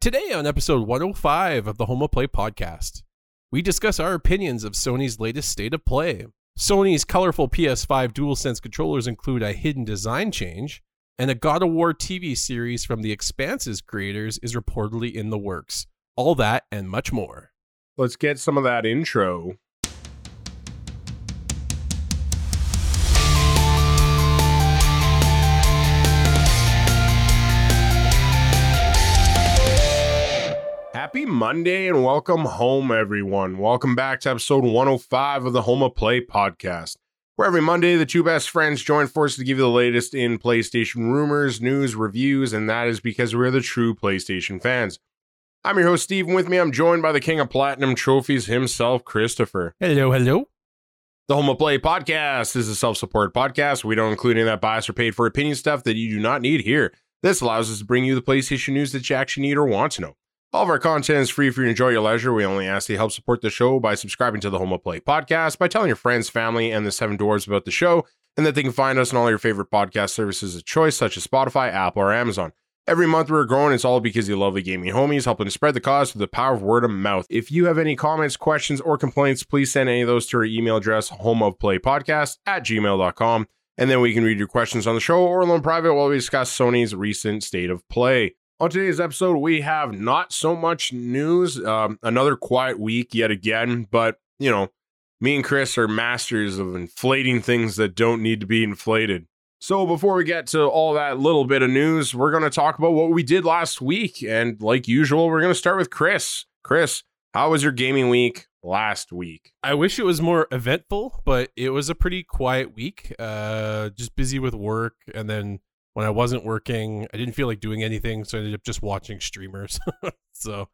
[0.00, 3.02] Today, on episode 105 of the Home of Play podcast,
[3.52, 6.24] we discuss our opinions of Sony's latest state of play.
[6.58, 10.82] Sony's colorful PS5 DualSense controllers include a hidden design change,
[11.18, 15.36] and a God of War TV series from the Expanse's creators is reportedly in the
[15.36, 15.86] works.
[16.16, 17.52] All that and much more.
[17.98, 19.58] Let's get some of that intro.
[31.40, 33.56] Monday and welcome home, everyone.
[33.56, 36.98] Welcome back to episode 105 of the Home of Play podcast,
[37.36, 40.38] where every Monday the two best friends join forces to give you the latest in
[40.38, 44.98] PlayStation rumors, news, reviews, and that is because we're the true PlayStation fans.
[45.64, 48.44] I'm your host, Steve, and with me I'm joined by the king of platinum trophies
[48.44, 49.74] himself, Christopher.
[49.80, 50.44] Hello, hello.
[51.28, 53.82] The Home of Play podcast is a self supported podcast.
[53.82, 56.20] We don't include any of that bias or paid for opinion stuff that you do
[56.20, 56.92] not need here.
[57.22, 59.92] This allows us to bring you the PlayStation news that you actually need or want
[59.92, 60.16] to know.
[60.52, 62.32] All of our content is free for you to enjoy your leisure.
[62.32, 64.82] We only ask that you help support the show by subscribing to the Home of
[64.82, 68.04] Play podcast, by telling your friends, family, and the Seven Dwarves about the show,
[68.36, 71.16] and that they can find us on all your favorite podcast services of choice, such
[71.16, 72.50] as Spotify, Apple, or Amazon.
[72.88, 73.72] Every month we're growing.
[73.72, 76.26] It's all because you love the gaming homies, helping to spread the cause through the
[76.26, 77.28] power of word of mouth.
[77.30, 80.44] If you have any comments, questions, or complaints, please send any of those to our
[80.44, 83.46] email address, homeofplaypodcast at gmail.com.
[83.78, 86.16] And then we can read your questions on the show or alone private while we
[86.16, 88.34] discuss Sony's recent state of play.
[88.60, 91.64] On today's episode, we have not so much news.
[91.64, 94.68] Um, another quiet week yet again, but you know,
[95.18, 99.26] me and Chris are masters of inflating things that don't need to be inflated.
[99.62, 102.78] So before we get to all that little bit of news, we're going to talk
[102.78, 104.22] about what we did last week.
[104.22, 106.44] And like usual, we're going to start with Chris.
[106.62, 107.02] Chris,
[107.32, 109.54] how was your gaming week last week?
[109.62, 113.14] I wish it was more eventful, but it was a pretty quiet week.
[113.18, 115.60] Uh, just busy with work, and then
[115.94, 118.82] when I wasn't working, I didn't feel like doing anything, so I ended up just
[118.82, 119.78] watching streamers.
[120.32, 120.68] so,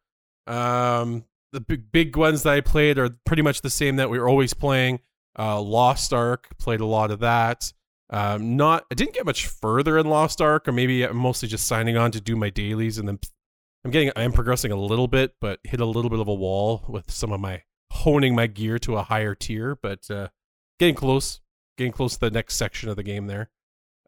[0.45, 4.19] um, the big big ones that I played are pretty much the same that we
[4.19, 4.99] were always playing.
[5.37, 7.71] Uh, Lost Ark played a lot of that.
[8.09, 11.67] Um, not I didn't get much further in Lost Ark, or maybe I'm mostly just
[11.67, 13.19] signing on to do my dailies, and then
[13.83, 16.83] I'm getting I'm progressing a little bit, but hit a little bit of a wall
[16.87, 20.27] with some of my honing my gear to a higher tier, but uh,
[20.79, 21.41] getting close,
[21.77, 23.49] getting close to the next section of the game there.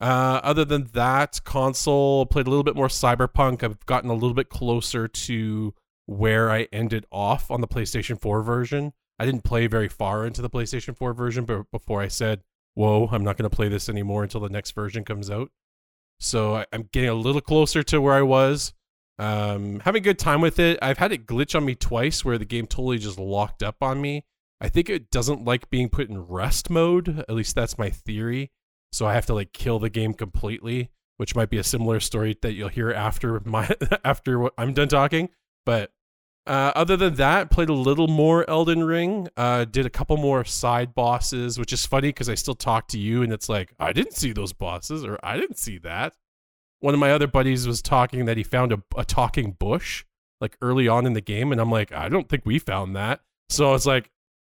[0.01, 3.63] Uh, other than that, console played a little bit more Cyberpunk.
[3.63, 5.73] I've gotten a little bit closer to
[6.05, 8.93] where I ended off on the PlayStation 4 version.
[9.19, 12.43] I didn't play very far into the PlayStation 4 version, but before I said,
[12.75, 15.51] "Whoa, I'm not going to play this anymore until the next version comes out."
[16.21, 18.73] So I, am getting a little closer to where I was.
[19.17, 20.79] Um, having a good time with it.
[20.81, 24.01] I've had it glitch on me twice, where the game totally just locked up on
[24.01, 24.25] me.
[24.61, 27.19] I think it doesn't like being put in rest mode.
[27.19, 28.51] At least that's my theory
[28.91, 32.37] so I have to like kill the game completely, which might be a similar story
[32.41, 33.69] that you'll hear after my
[34.03, 35.29] after I'm done talking.
[35.65, 35.91] But
[36.47, 39.27] uh, other than that, played a little more Elden Ring.
[39.37, 42.97] Uh, did a couple more side bosses, which is funny because I still talk to
[42.97, 46.15] you, and it's like I didn't see those bosses, or I didn't see that.
[46.79, 50.05] One of my other buddies was talking that he found a, a talking bush
[50.41, 53.21] like early on in the game, and I'm like, I don't think we found that.
[53.49, 54.09] So I was like,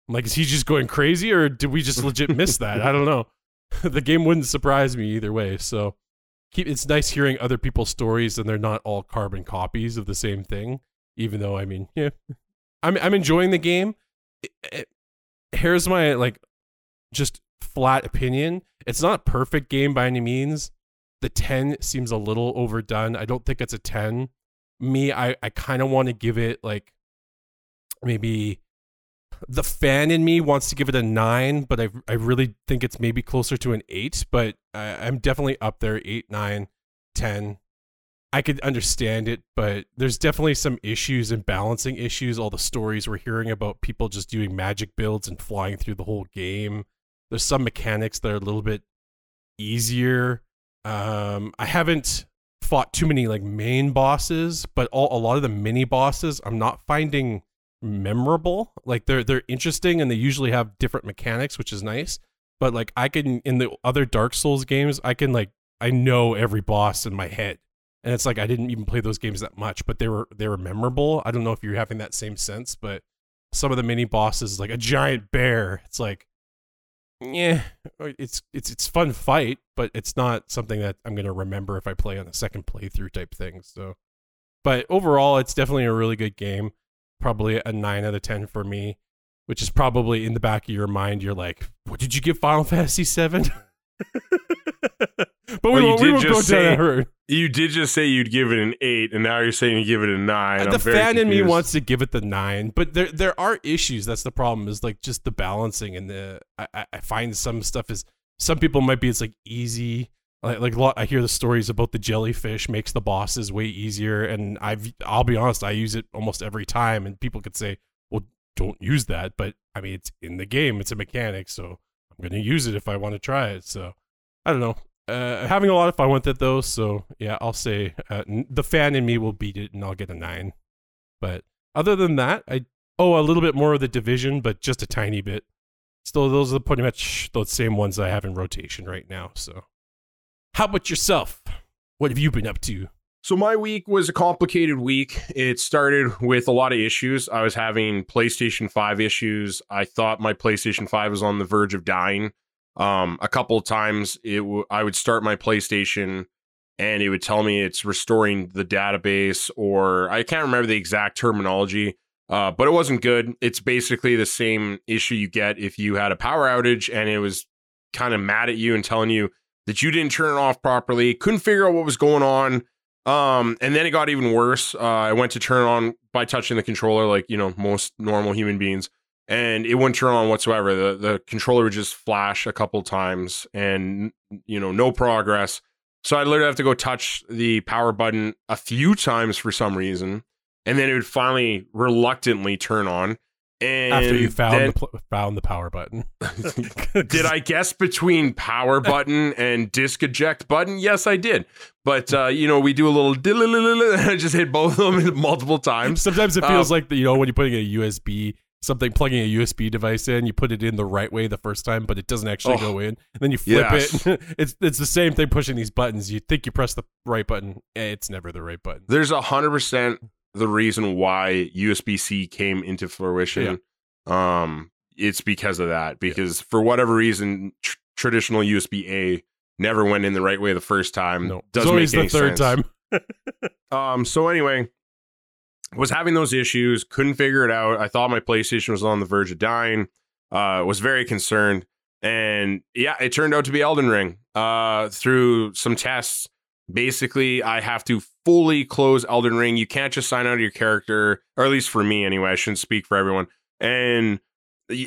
[0.08, 2.82] I'm like, is he just going crazy, or did we just legit miss that?
[2.82, 3.26] I don't know.
[3.82, 5.56] the game wouldn't surprise me either way.
[5.56, 5.94] So
[6.52, 10.14] keep it's nice hearing other people's stories and they're not all carbon copies of the
[10.14, 10.80] same thing.
[11.16, 12.10] Even though I mean, yeah,
[12.82, 13.94] I'm I'm enjoying the game.
[14.42, 14.88] It, it,
[15.52, 16.38] here's my like
[17.12, 18.62] just flat opinion.
[18.86, 20.70] It's not perfect game by any means.
[21.22, 23.16] The 10 seems a little overdone.
[23.16, 24.28] I don't think it's a 10.
[24.78, 26.92] Me, I, I kind of want to give it like
[28.04, 28.60] maybe
[29.48, 32.84] the fan in me wants to give it a nine, but I I really think
[32.84, 34.24] it's maybe closer to an eight.
[34.30, 36.68] But I, I'm definitely up there, eight, nine,
[37.14, 37.58] ten.
[38.32, 42.38] I could understand it, but there's definitely some issues and balancing issues.
[42.38, 46.04] All the stories we're hearing about people just doing magic builds and flying through the
[46.04, 46.84] whole game.
[47.30, 48.82] There's some mechanics that are a little bit
[49.58, 50.42] easier.
[50.84, 52.26] Um, I haven't
[52.62, 56.58] fought too many like main bosses, but all, a lot of the mini bosses I'm
[56.58, 57.42] not finding
[57.82, 58.72] memorable.
[58.84, 62.18] Like they're they're interesting and they usually have different mechanics, which is nice.
[62.58, 65.50] But like I can in the other Dark Souls games, I can like
[65.80, 67.58] I know every boss in my head.
[68.04, 70.48] And it's like I didn't even play those games that much, but they were they
[70.48, 71.22] were memorable.
[71.24, 73.02] I don't know if you're having that same sense, but
[73.52, 75.82] some of the mini bosses like a giant bear.
[75.84, 76.26] It's like
[77.20, 77.62] yeah,
[77.98, 81.86] uh, it's it's it's fun fight, but it's not something that I'm gonna remember if
[81.86, 83.62] I play on a second playthrough type thing.
[83.62, 83.94] So,
[84.62, 86.72] but overall, it's definitely a really good game
[87.20, 88.98] probably a nine out of ten for me,
[89.46, 91.22] which is probably in the back of your mind.
[91.22, 93.44] You're like, what did you give Final Fantasy Seven?
[95.62, 97.06] but well, we you won't, did we won't just go say, down that road.
[97.28, 100.02] You did just say you'd give it an eight, and now you're saying you give
[100.02, 100.68] it a nine.
[100.68, 103.38] the I'm very fan in me wants to give it the nine, but there there
[103.40, 104.06] are issues.
[104.06, 104.68] That's the problem.
[104.68, 108.04] Is like just the balancing and the I- I find some stuff is
[108.38, 110.10] some people might be it's like easy.
[110.46, 114.24] Like, like lot, I hear the stories about the jellyfish makes the bosses way easier,
[114.24, 117.78] and I've I'll be honest, I use it almost every time, and people could say,
[118.10, 118.22] well,
[118.54, 121.80] don't use that, but I mean it's in the game, it's a mechanic, so
[122.12, 123.64] I'm gonna use it if I want to try it.
[123.64, 123.94] So
[124.44, 124.76] I don't know.
[125.08, 128.46] Uh, having a lot of fun with it though, so yeah, I'll say uh, n-
[128.48, 130.52] the fan in me will beat it, and I'll get a nine.
[131.20, 131.42] But
[131.74, 132.66] other than that, I
[132.98, 135.44] oh a little bit more of the division, but just a tiny bit.
[136.04, 139.32] Still, those are pretty much the same ones I have in rotation right now.
[139.34, 139.64] So,
[140.56, 141.42] how about yourself?
[141.98, 142.88] What have you been up to?
[143.22, 145.20] So my week was a complicated week.
[145.34, 147.28] It started with a lot of issues.
[147.28, 149.60] I was having PlayStation 5 issues.
[149.68, 152.32] I thought my PlayStation 5 was on the verge of dying.
[152.74, 156.24] Um, a couple of times it w- I would start my PlayStation
[156.78, 161.18] and it would tell me it's restoring the database or I can't remember the exact
[161.18, 161.98] terminology.
[162.30, 163.34] Uh, but it wasn't good.
[163.42, 167.18] It's basically the same issue you get if you had a power outage and it
[167.18, 167.44] was
[167.92, 169.28] kind of mad at you and telling you
[169.66, 172.62] that you didn't turn it off properly, couldn't figure out what was going on.
[173.04, 174.74] Um, and then it got even worse.
[174.74, 178.32] Uh, I went to turn on by touching the controller, like you know most normal
[178.32, 178.90] human beings,
[179.28, 180.74] and it wouldn't turn on whatsoever.
[180.74, 184.12] The the controller would just flash a couple times, and
[184.46, 185.62] you know no progress.
[186.02, 189.76] So I'd literally have to go touch the power button a few times for some
[189.76, 190.24] reason,
[190.64, 193.18] and then it would finally reluctantly turn on.
[193.60, 196.04] And After you found then- the pl- found the power button,
[197.08, 200.78] did I guess between power button and disc eject button?
[200.78, 201.46] Yes, I did.
[201.84, 203.14] But uh, you know, we do a little.
[203.14, 206.02] diddle-diddle-diddle, I just hit both of them multiple times.
[206.02, 209.34] Sometimes it feels Um, like you know when you're putting a USB something plugging a
[209.36, 212.06] USB device in, you put it in the right way the first time, but it
[212.08, 212.88] doesn't actually Oh, go in.
[212.88, 214.06] And then you flip yes.
[214.06, 214.20] it.
[214.38, 216.10] it's it's the same thing pushing these buttons.
[216.12, 218.82] You think you press the right button, eh, it's never the right button.
[218.88, 220.00] There's a hundred percent
[220.36, 223.60] the reason why USB C came into fruition.
[224.06, 225.98] Um, it's because of that.
[226.00, 229.22] Because for whatever reason, tr- traditional USB A
[229.58, 231.28] never went in the right way the first time.
[231.28, 232.40] No, doesn't always the third sense.
[232.40, 232.64] time.
[233.72, 234.68] Um, so anyway,
[235.74, 237.80] was having those issues, couldn't figure it out.
[237.80, 239.88] I thought my PlayStation was on the verge of dying.
[240.30, 241.66] Uh, was very concerned,
[242.00, 244.18] and yeah, it turned out to be Elden Ring.
[244.36, 246.28] Uh, through some tests,
[246.72, 249.56] basically, I have to fully close Elden Ring.
[249.56, 252.30] You can't just sign out of your character, or at least for me anyway.
[252.30, 253.26] I shouldn't speak for everyone.
[253.60, 254.20] And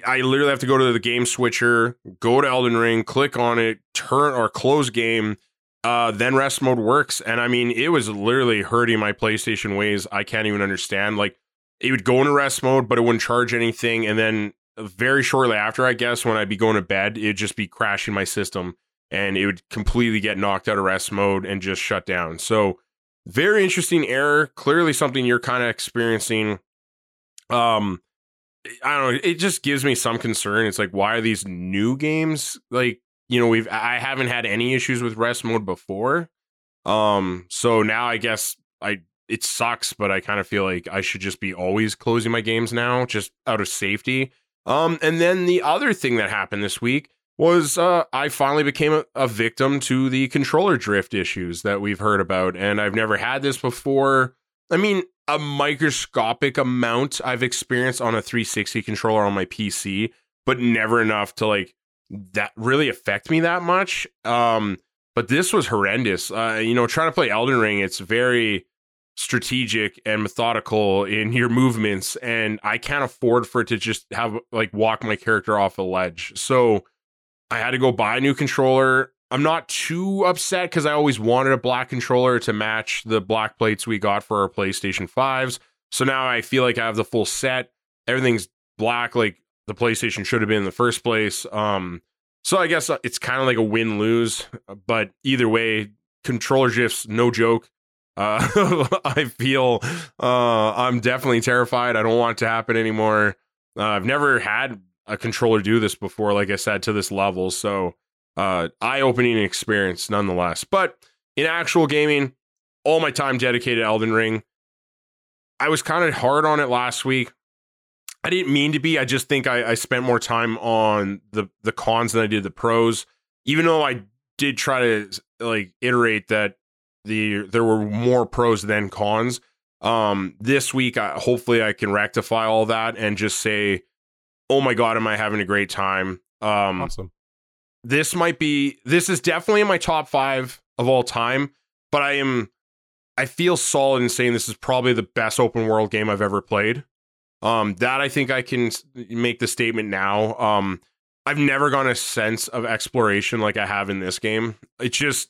[0.05, 3.59] I literally have to go to the game switcher, go to Elden Ring, click on
[3.59, 5.37] it, turn or close game,
[5.83, 7.21] uh, then rest mode works.
[7.21, 10.05] And I mean, it was literally hurting my PlayStation ways.
[10.11, 11.17] I can't even understand.
[11.17, 11.37] Like,
[11.79, 14.05] it would go into rest mode, but it wouldn't charge anything.
[14.05, 17.55] And then very shortly after, I guess, when I'd be going to bed, it'd just
[17.55, 18.75] be crashing my system
[19.11, 22.39] and it would completely get knocked out of rest mode and just shut down.
[22.39, 22.79] So,
[23.27, 24.47] very interesting error.
[24.55, 26.59] Clearly, something you're kind of experiencing.
[27.49, 28.01] Um,
[28.83, 29.19] I don't know.
[29.23, 30.65] It just gives me some concern.
[30.65, 33.01] It's like, why are these new games like?
[33.27, 36.29] You know, we've I haven't had any issues with rest mode before.
[36.85, 41.01] Um, so now I guess I it sucks, but I kind of feel like I
[41.01, 44.31] should just be always closing my games now, just out of safety.
[44.65, 47.09] Um, and then the other thing that happened this week
[47.39, 51.99] was uh, I finally became a, a victim to the controller drift issues that we've
[51.99, 54.35] heard about, and I've never had this before.
[54.69, 60.11] I mean, a microscopic amount I've experienced on a 360 controller on my PC,
[60.45, 61.73] but never enough to like
[62.33, 64.05] that really affect me that much.
[64.25, 64.77] Um,
[65.15, 66.31] but this was horrendous.
[66.31, 68.65] Uh, you know, trying to play Elden Ring, it's very
[69.15, 74.37] strategic and methodical in your movements, and I can't afford for it to just have
[74.51, 76.33] like walk my character off a ledge.
[76.35, 76.83] So
[77.51, 79.11] I had to go buy a new controller.
[79.31, 83.57] I'm not too upset because I always wanted a black controller to match the black
[83.57, 85.59] plates we got for our PlayStation 5s.
[85.91, 87.71] So now I feel like I have the full set.
[88.07, 91.45] Everything's black like the PlayStation should have been in the first place.
[91.51, 92.01] Um,
[92.43, 94.45] so I guess it's kind of like a win lose,
[94.87, 95.91] but either way,
[96.23, 97.69] controller drifts, no joke.
[98.17, 99.79] Uh, I feel
[100.21, 101.95] uh, I'm definitely terrified.
[101.95, 103.35] I don't want it to happen anymore.
[103.77, 107.51] Uh, I've never had a controller do this before, like I said, to this level.
[107.51, 107.95] So
[108.37, 110.63] uh, eye opening experience nonetheless.
[110.63, 110.97] But
[111.35, 112.33] in actual gaming,
[112.85, 114.43] all my time dedicated Elden Ring.
[115.59, 117.33] I was kind of hard on it last week.
[118.23, 118.97] I didn't mean to be.
[118.97, 122.43] I just think I, I spent more time on the the cons than I did
[122.43, 123.05] the pros.
[123.45, 124.03] Even though I
[124.37, 126.57] did try to like iterate that
[127.05, 129.41] the there were more pros than cons.
[129.81, 133.83] Um, this week, I, hopefully, I can rectify all that and just say,
[134.49, 137.11] "Oh my god, am I having a great time?" Um, Awesome.
[137.83, 141.51] this might be this is definitely in my top five of all time
[141.91, 142.49] but I am
[143.17, 146.41] I feel solid in saying this is probably the best open world game I've ever
[146.41, 146.85] played.
[147.41, 148.71] Um, that I think I can
[149.09, 150.35] make the statement now.
[150.35, 150.79] Um,
[151.25, 154.55] I've never gotten a sense of exploration like I have in this game.
[154.79, 155.29] It's just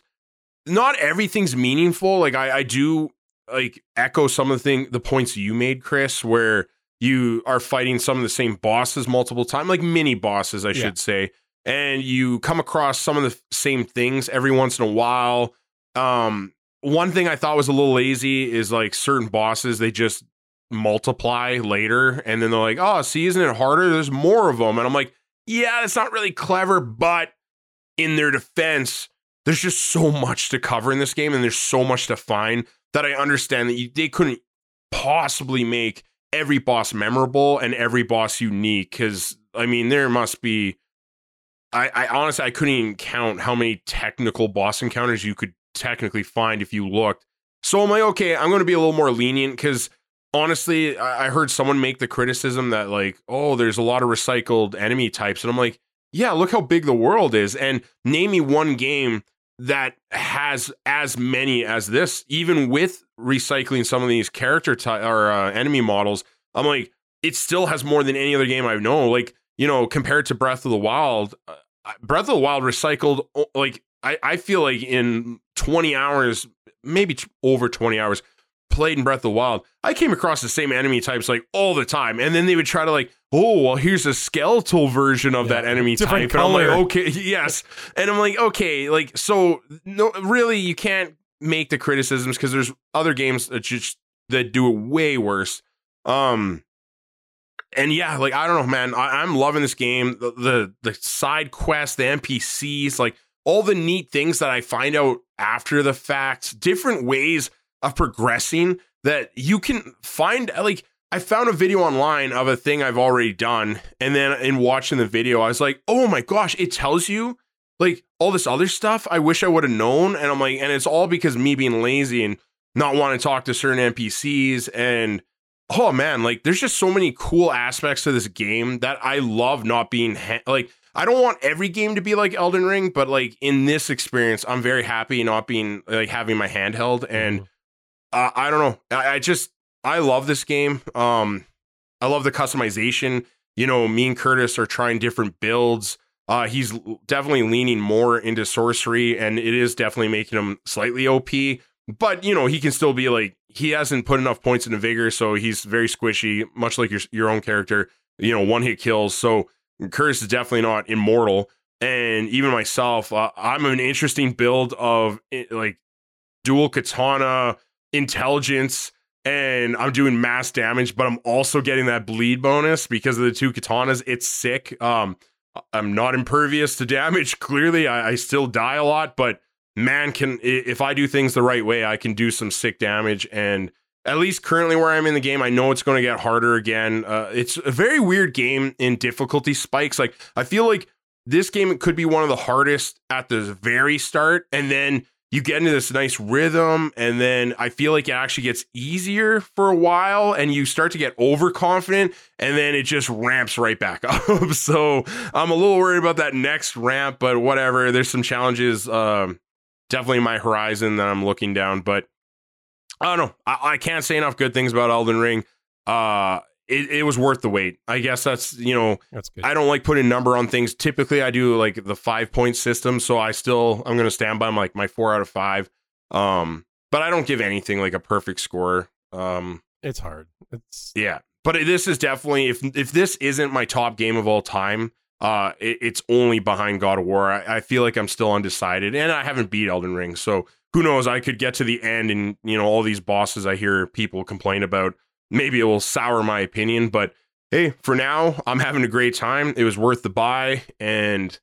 [0.68, 2.20] not everything's meaningful.
[2.20, 3.10] Like I, I do
[3.52, 6.68] like echo some of the thing the points you made, Chris, where
[7.00, 10.74] you are fighting some of the same bosses multiple times, like mini bosses, I yeah.
[10.74, 11.32] should say,
[11.66, 15.54] and you come across some of the same things every once in a while.
[15.96, 20.24] Um, one thing I thought was a little lazy is like certain bosses they just
[20.72, 23.90] multiply later, and then they're like, "Oh, see, isn't it harder?
[23.90, 25.14] There's more of them," and I'm like,
[25.48, 27.34] "Yeah, it's not really clever," but
[27.98, 29.10] in their defense,
[29.46, 32.66] there's just so much to cover in this game, and there's so much to find
[32.94, 34.40] that I understand that you, they couldn't
[34.92, 38.92] possibly make every boss memorable and every boss unique.
[38.92, 40.78] Because I mean, there must be.
[41.72, 46.24] I, I honestly I couldn't even count how many technical boss encounters you could technically
[46.24, 47.26] find if you looked.
[47.62, 49.90] So I'm like, okay, I'm going to be a little more lenient because
[50.34, 54.10] honestly, I, I heard someone make the criticism that like, oh, there's a lot of
[54.10, 55.80] recycled enemy types, and I'm like,
[56.12, 59.24] yeah, look how big the world is, and name me one game
[59.60, 65.30] that has as many as this, even with recycling some of these character ty- or
[65.30, 66.24] uh, enemy models.
[66.56, 69.10] I'm like, it still has more than any other game I know.
[69.10, 71.56] Like, you know, compared to Breath of the Wild, uh,
[72.02, 76.48] Breath of the Wild recycled like I, I feel like in 20 hours,
[76.84, 78.22] maybe t- over 20 hours,
[78.70, 81.74] played in Breath of the Wild, I came across the same enemy types like all
[81.74, 82.20] the time.
[82.20, 85.62] And then they would try to like, oh, well, here's a skeletal version of yeah,
[85.62, 86.30] that enemy type.
[86.30, 86.62] Color.
[86.62, 87.64] And I'm like, okay, yes.
[87.96, 92.72] And I'm like, okay, like, so no, really, you can't make the criticisms because there's
[92.94, 93.98] other games that just
[94.30, 95.62] that do it way worse.
[96.06, 96.64] Um,
[97.76, 98.96] and yeah, like I don't know, man.
[98.96, 100.18] I, am loving this game.
[100.20, 104.96] The, the the side quests, the NPCs, like all the neat things that I find
[104.96, 107.50] out after the fact, different ways
[107.82, 112.84] of progressing that you can find like I found a video online of a thing
[112.84, 116.56] I've already done and then in watching the video I was like, "Oh my gosh,
[116.60, 117.38] it tells you
[117.80, 120.72] like all this other stuff I wish I would have known." And I'm like, and
[120.72, 122.38] it's all because me being lazy and
[122.76, 125.22] not wanting to talk to certain NPCs and
[125.70, 129.64] oh man, like there's just so many cool aspects to this game that I love
[129.66, 133.08] not being ha- like I don't want every game to be like Elden Ring, but
[133.08, 137.48] like in this experience, I'm very happy not being like having my handheld and mm
[138.12, 138.98] uh, I don't know.
[138.98, 139.52] I, I, just
[139.84, 140.82] I love this game.
[140.96, 141.46] Um,
[142.02, 143.26] I love the customization.
[143.56, 145.98] You know, me and Curtis are trying different builds.
[146.28, 146.72] Uh, he's
[147.08, 151.30] definitely leaning more into sorcery, and it is definitely making him slightly OP.
[151.88, 155.10] But you know, he can still be like he hasn't put enough points into vigor,
[155.10, 157.90] so he's very squishy, much like your your own character.
[158.20, 159.16] You know, one hit kills.
[159.16, 159.50] So
[159.92, 161.50] Curtis is definitely not immortal.
[161.82, 165.78] And even myself, uh, I'm an interesting build of eh, like
[166.44, 167.58] dual katana
[167.94, 168.92] intelligence
[169.26, 173.32] and I'm doing mass damage, but I'm also getting that bleed bonus because of the
[173.32, 174.02] two katanas.
[174.08, 174.82] It's sick.
[174.82, 175.18] Um,
[175.74, 177.40] I'm not impervious to damage.
[177.40, 179.42] Clearly, I, I, still die a lot, but
[179.76, 183.28] man, can if I do things the right way, I can do some sick damage.
[183.32, 183.72] And
[184.06, 186.56] at least currently, where I'm in the game, I know it's going to get harder
[186.56, 187.04] again.
[187.06, 190.00] Uh, it's a very weird game in difficulty spikes.
[190.00, 190.88] Like I feel like
[191.26, 195.42] this game could be one of the hardest at the very start, and then you
[195.42, 199.70] get into this nice rhythm and then i feel like it actually gets easier for
[199.70, 204.04] a while and you start to get overconfident and then it just ramps right back
[204.08, 204.52] up.
[204.54, 207.92] So i'm a little worried about that next ramp but whatever.
[207.92, 209.40] There's some challenges um,
[209.90, 212.08] definitely my horizon that i'm looking down but
[213.02, 213.36] i don't know.
[213.46, 215.46] I, I can't say enough good things about elden ring.
[215.88, 217.80] Uh it, it was worth the wait.
[217.88, 219.44] I guess that's you know that's good.
[219.44, 220.74] I don't like putting number on things.
[220.76, 224.50] Typically, I do like the five point system, so I still I'm gonna stand by
[224.52, 225.70] my like my four out of five.
[226.12, 228.90] Um, but I don't give anything like a perfect score.
[229.12, 230.28] Um, it's hard.
[230.52, 234.42] It's yeah, but this is definitely if if this isn't my top game of all
[234.42, 237.32] time, uh, it, it's only behind God of War.
[237.32, 240.84] I, I feel like I'm still undecided, and I haven't beat Elden Ring, so who
[240.84, 241.08] knows?
[241.08, 244.24] I could get to the end, and you know all these bosses I hear people
[244.24, 244.94] complain about
[245.32, 247.14] maybe it will sour my opinion, but
[247.52, 249.54] hey, for now, I'm having a great time.
[249.58, 251.38] It was worth the buy, and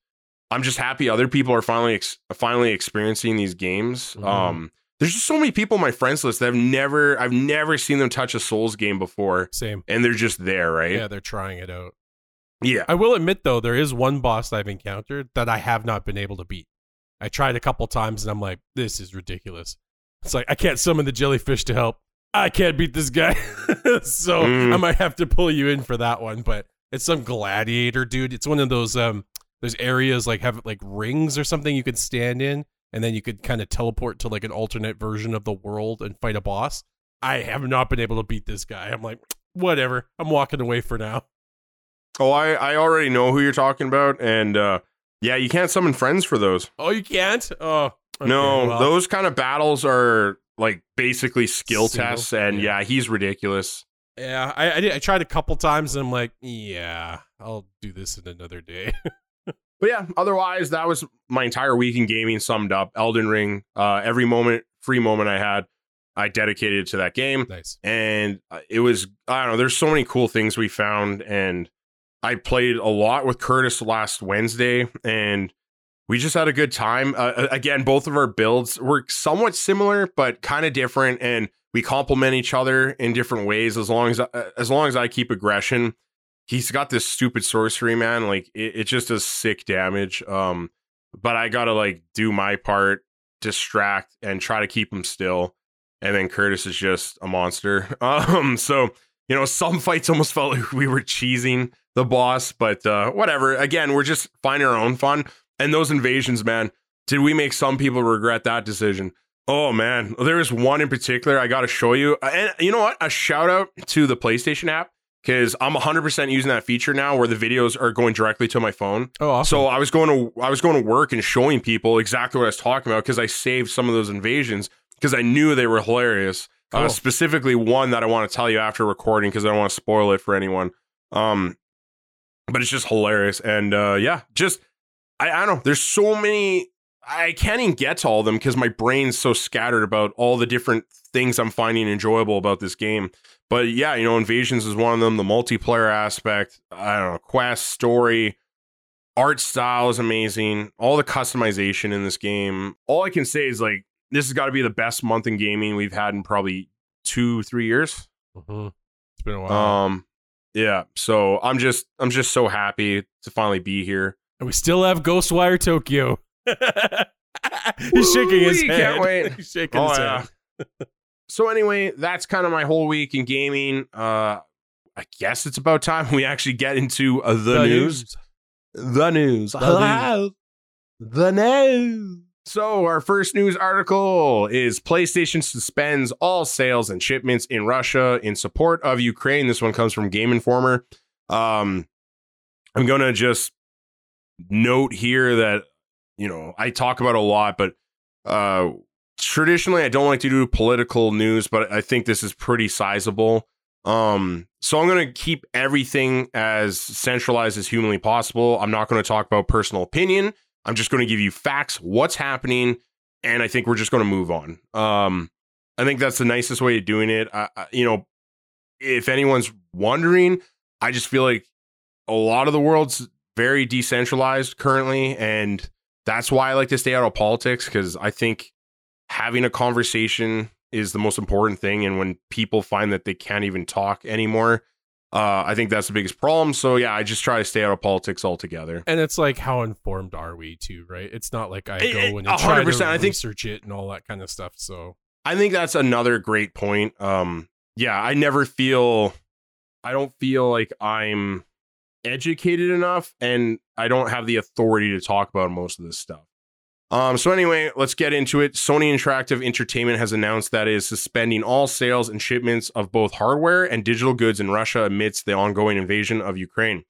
[0.50, 4.14] I'm just happy other people are finally ex- finally experiencing these games.
[4.14, 4.26] Mm-hmm.
[4.26, 7.76] Um, there's just so many people on my friends list that I've never I've never
[7.76, 9.48] seen them touch a Souls game before.
[9.52, 10.92] Same, and they're just there, right?
[10.92, 11.94] Yeah, they're trying it out.
[12.62, 16.06] Yeah, I will admit though, there is one boss I've encountered that I have not
[16.06, 16.66] been able to beat.
[17.20, 19.76] I tried a couple times, and I'm like, this is ridiculous.
[20.22, 21.98] It's like I can't summon the jellyfish to help.
[22.40, 23.34] I can't beat this guy.
[24.02, 24.72] so mm.
[24.72, 26.42] I might have to pull you in for that one.
[26.42, 28.32] But it's some gladiator dude.
[28.32, 29.24] It's one of those um
[29.62, 33.22] those areas like have like rings or something you can stand in and then you
[33.22, 36.40] could kind of teleport to like an alternate version of the world and fight a
[36.40, 36.82] boss.
[37.22, 38.88] I have not been able to beat this guy.
[38.88, 39.18] I'm like,
[39.54, 40.08] whatever.
[40.18, 41.24] I'm walking away for now.
[42.18, 44.80] Oh, I, I already know who you're talking about, and uh,
[45.20, 46.70] yeah, you can't summon friends for those.
[46.78, 47.50] Oh, you can't?
[47.60, 52.10] Oh, okay, no, well, those kind of battles are like basically skill Single?
[52.16, 52.78] tests, and Yeah.
[52.78, 52.84] yeah.
[52.84, 53.84] he's ridiculous.
[54.18, 54.92] Yeah, I, I did.
[54.92, 58.92] I tried a couple times, and I'm like, yeah, I'll do this in another day.
[59.78, 62.92] But yeah, otherwise, that was my entire week in gaming summed up.
[62.96, 65.66] Elden Ring, uh, every moment, free moment I had,
[66.16, 67.44] I dedicated to that game.
[67.50, 67.76] nice.
[67.84, 69.56] and uh, it was I don't know.
[69.58, 71.68] There's so many cool things we found, and
[72.22, 75.52] I played a lot with Curtis last Wednesday, and
[76.08, 77.14] we just had a good time.
[77.16, 81.82] Uh, again, both of our builds were somewhat similar, but kind of different, and we
[81.82, 83.76] complement each other in different ways.
[83.76, 85.94] As long as uh, as long as I keep aggression,
[86.46, 88.26] he's got this stupid sorcery man.
[88.26, 90.22] Like it, it just does sick damage.
[90.28, 90.70] Um,
[91.20, 93.04] but I gotta like do my part,
[93.40, 95.54] distract, and try to keep him still
[96.02, 97.88] and then Curtis is just a monster.
[98.00, 98.90] Um, so
[99.28, 103.56] you know, some fights almost felt like we were cheesing the boss, but uh, whatever.
[103.56, 105.24] Again, we're just finding our own fun.
[105.58, 106.70] And those invasions, man,
[107.06, 109.12] did we make some people regret that decision?
[109.48, 112.16] Oh man, there is one in particular I got to show you.
[112.20, 112.96] And you know what?
[113.00, 114.90] A shout out to the PlayStation app
[115.22, 118.72] because I'm 100% using that feature now where the videos are going directly to my
[118.72, 119.10] phone.
[119.20, 119.56] Oh, awesome.
[119.56, 122.44] So I was going to I was going to work and showing people exactly what
[122.44, 125.66] I was talking about because I saved some of those invasions because I knew they
[125.66, 126.48] were hilarious.
[126.72, 129.70] Uh, specifically, one that I want to tell you after recording because I don't want
[129.70, 130.72] to spoil it for anyone.
[131.12, 131.56] Um,
[132.48, 134.60] but it's just hilarious and uh, yeah, just
[135.20, 135.62] I, I don't know.
[135.64, 136.68] There's so many.
[137.08, 140.36] I can't even get to all of them because my brain's so scattered about all
[140.36, 143.10] the different things I'm finding enjoyable about this game.
[143.48, 145.16] But yeah, you know, Invasions is one of them.
[145.16, 148.36] The multiplayer aspect, I don't know, quest, story,
[149.16, 150.72] art style is amazing.
[150.78, 152.74] All the customization in this game.
[152.88, 155.36] All I can say is like this has got to be the best month in
[155.36, 156.68] gaming we've had in probably
[157.04, 158.08] two, three years.
[158.36, 158.72] Mhm.
[159.14, 159.52] It's been a while.
[159.52, 160.06] Um,
[160.54, 160.84] yeah.
[160.96, 164.16] So I'm just, I'm just so happy to finally be here.
[164.40, 166.18] And we still have Ghostwire Tokyo.
[167.78, 168.80] He's shaking his Woo-wee, head.
[168.80, 169.32] can't wait.
[169.36, 170.26] He's shaking Oh his yeah.
[170.78, 170.88] head.
[171.28, 173.86] so anyway, that's kind of my whole week in gaming.
[173.92, 174.40] Uh,
[174.96, 178.16] I guess it's about time we actually get into uh, the, news.
[178.74, 179.52] The news.
[179.52, 180.32] The news.
[181.00, 182.18] The news.
[182.46, 188.36] So, our first news article is PlayStation suspends all sales and shipments in Russia in
[188.36, 189.48] support of Ukraine.
[189.48, 190.86] This one comes from Game Informer.
[191.28, 191.88] Um,
[192.76, 193.50] I'm going to just
[194.48, 195.64] note here that,
[196.18, 197.74] you know, I talk about a lot, but
[198.24, 198.70] uh,
[199.18, 203.46] traditionally I don't like to do political news, but I think this is pretty sizable.
[203.84, 208.58] Um, so I'm going to keep everything as centralized as humanly possible.
[208.60, 210.34] I'm not going to talk about personal opinion.
[210.64, 212.76] I'm just going to give you facts, what's happening,
[213.22, 214.58] and I think we're just going to move on.
[214.74, 215.30] Um,
[215.78, 217.28] I think that's the nicest way of doing it.
[217.32, 218.06] I, I, you know,
[218.80, 220.40] if anyone's wondering,
[220.80, 221.46] I just feel like
[222.08, 225.68] a lot of the world's very decentralized currently, and
[226.04, 228.52] that's why I like to stay out of politics because I think
[229.08, 231.84] having a conversation is the most important thing.
[231.84, 234.62] And when people find that they can't even talk anymore,
[235.12, 236.52] uh, I think that's the biggest problem.
[236.52, 238.82] So yeah, I just try to stay out of politics altogether.
[238.86, 241.08] And it's like, how informed are we too, right?
[241.12, 243.72] It's not like I go and I try 100%, to I think- research it and
[243.72, 244.52] all that kind of stuff.
[244.56, 247.00] So I think that's another great point.
[247.00, 249.14] Um, yeah, I never feel,
[249.82, 251.44] I don't feel like I'm
[252.06, 256.24] educated enough, and I don't have the authority to talk about most of this stuff.
[256.90, 258.54] Um, so anyway, let's get into it.
[258.54, 263.14] Sony Interactive Entertainment has announced that it is suspending all sales and shipments of both
[263.14, 266.84] hardware and digital goods in Russia amidst the ongoing invasion of Ukraine.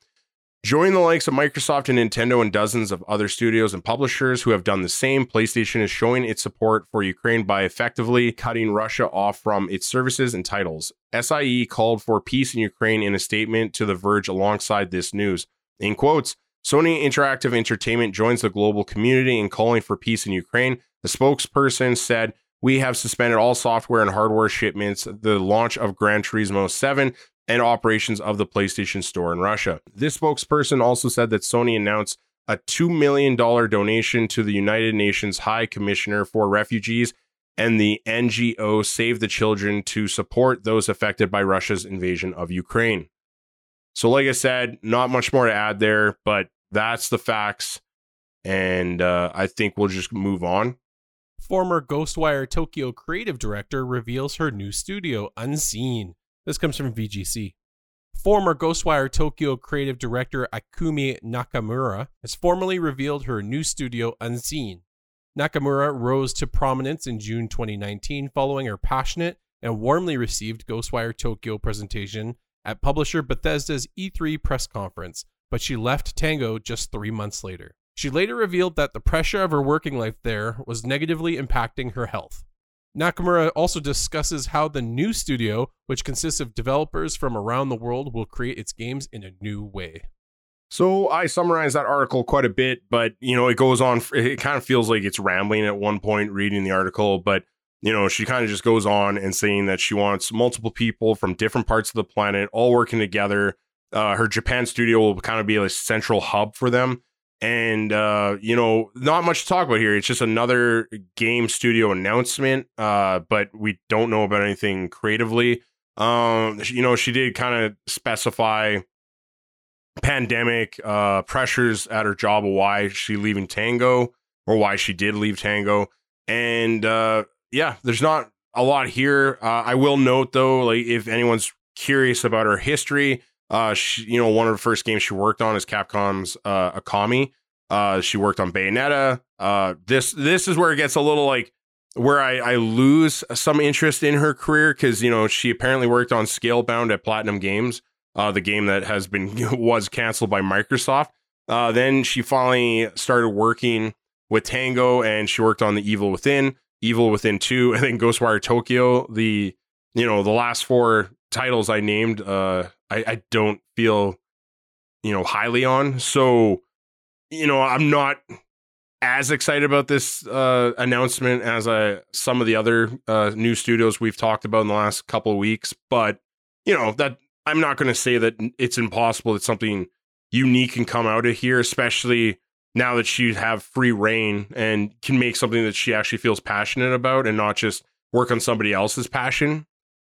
[0.65, 4.51] Join the likes of Microsoft and Nintendo and dozens of other studios and publishers who
[4.51, 5.25] have done the same.
[5.25, 10.35] PlayStation is showing its support for Ukraine by effectively cutting Russia off from its services
[10.35, 10.93] and titles.
[11.15, 15.47] SIE called for peace in Ukraine in a statement to The Verge alongside this news.
[15.79, 16.35] In quotes,
[16.67, 20.79] Sony Interactive Entertainment joins the global community in calling for peace in Ukraine.
[21.05, 26.23] The spokesperson said, We have suspended all software and hardware shipments, the launch of Gran
[26.23, 27.15] Turismo 7,
[27.49, 29.81] and operations of the PlayStation Store in Russia.
[29.95, 35.41] This spokesperson also said that Sony announced a $2 million donation to the United Nations
[35.41, 37.13] High Commissioner for Refugees
[37.57, 43.09] and the NGO Save the Children to support those affected by Russia's invasion of Ukraine.
[43.95, 47.81] So, like I said, not much more to add there, but that's the facts.
[48.45, 50.77] And uh, I think we'll just move on.
[51.41, 56.15] former Ghostwire Tokyo creative director reveals her new studio, Unseen.
[56.47, 57.55] This comes from VGC.
[58.15, 64.83] Former Ghostwire Tokyo creative director Ikumi Nakamura has formally revealed her new studio, Unseen.
[65.37, 71.59] Nakamura rose to prominence in June 2019 following her passionate and warmly received Ghostwire Tokyo
[71.59, 77.75] presentation at publisher Bethesda's E3 press conference, but she left Tango just three months later.
[77.97, 82.07] She later revealed that the pressure of her working life there was negatively impacting her
[82.07, 82.45] health.
[82.97, 88.15] Nakamura also discusses how the new studio, which consists of developers from around the world,
[88.15, 90.03] will create its games in a new way.
[90.71, 94.03] So I summarized that article quite a bit, but you know, it goes on.
[94.15, 97.45] It kind of feels like it's rambling at one point reading the article, but
[97.83, 101.15] you know, she kind of just goes on and saying that she wants multiple people
[101.15, 103.57] from different parts of the planet all working together.
[103.93, 107.03] Uh, her Japan studio will kind of be a central hub for them.
[107.41, 109.95] And, uh, you know, not much to talk about here.
[109.95, 115.63] It's just another game studio announcement, uh, but we don't know about anything creatively.
[115.97, 118.79] Um, you know, she did kind of specify
[120.03, 124.13] pandemic uh, pressures at her job why she leaving Tango
[124.47, 125.89] or why she did leave Tango.
[126.29, 129.39] And uh, yeah, there's not a lot here.
[129.43, 134.19] Uh, I will note though, like if anyone's curious about her history, uh, she, you
[134.19, 137.33] know, one of the first games she worked on is Capcom's uh, Okami.
[137.71, 139.21] Uh, she worked on Bayonetta.
[139.39, 141.53] Uh, this this is where it gets a little like
[141.95, 146.13] where I, I lose some interest in her career because you know she apparently worked
[146.13, 147.83] on Scalebound at Platinum Games,
[148.15, 151.09] uh, the game that has been was canceled by Microsoft.
[151.49, 153.95] Uh, then she finally started working
[154.29, 158.41] with Tango, and she worked on the Evil Within, Evil Within Two, and then Ghostwire
[158.41, 159.07] Tokyo.
[159.13, 159.55] The
[159.95, 164.17] you know the last four titles I named, uh, I, I don't feel
[165.03, 165.99] you know highly on.
[166.01, 166.63] So
[167.31, 168.19] you know I'm not
[169.03, 174.01] as excited about this uh, announcement as I, some of the other uh, new studios
[174.01, 175.75] we've talked about in the last couple of weeks.
[175.91, 176.21] But
[176.65, 179.87] you know that I'm not going to say that it's impossible that something
[180.33, 182.39] unique can come out of here, especially
[182.75, 186.93] now that she have free reign and can make something that she actually feels passionate
[186.93, 189.67] about and not just work on somebody else's passion.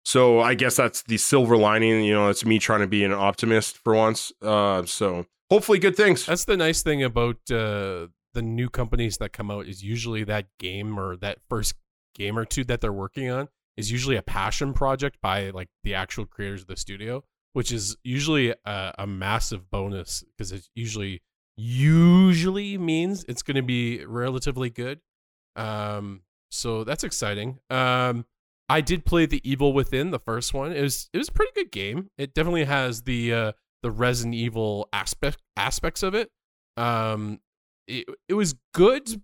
[0.04, 2.04] So I guess that's the silver lining.
[2.04, 4.32] You know, it's me trying to be an optimist for once.
[4.42, 6.26] Uh, so hopefully, good things.
[6.26, 10.46] That's the nice thing about uh, the new companies that come out is usually that
[10.58, 11.74] game or that first
[12.14, 15.94] game or two that they're working on is usually a passion project by like the
[15.94, 21.22] actual creators of the studio, which is usually a, a massive bonus because it usually
[21.56, 25.00] usually means it's going to be relatively good.
[25.56, 27.58] Um, so that's exciting.
[27.70, 28.26] Um,
[28.72, 30.72] I did play the Evil Within, the first one.
[30.72, 32.08] It was it was a pretty good game.
[32.16, 36.30] It definitely has the uh, the Resident Evil aspect aspects of it.
[36.78, 37.40] Um,
[37.86, 39.20] it it was good.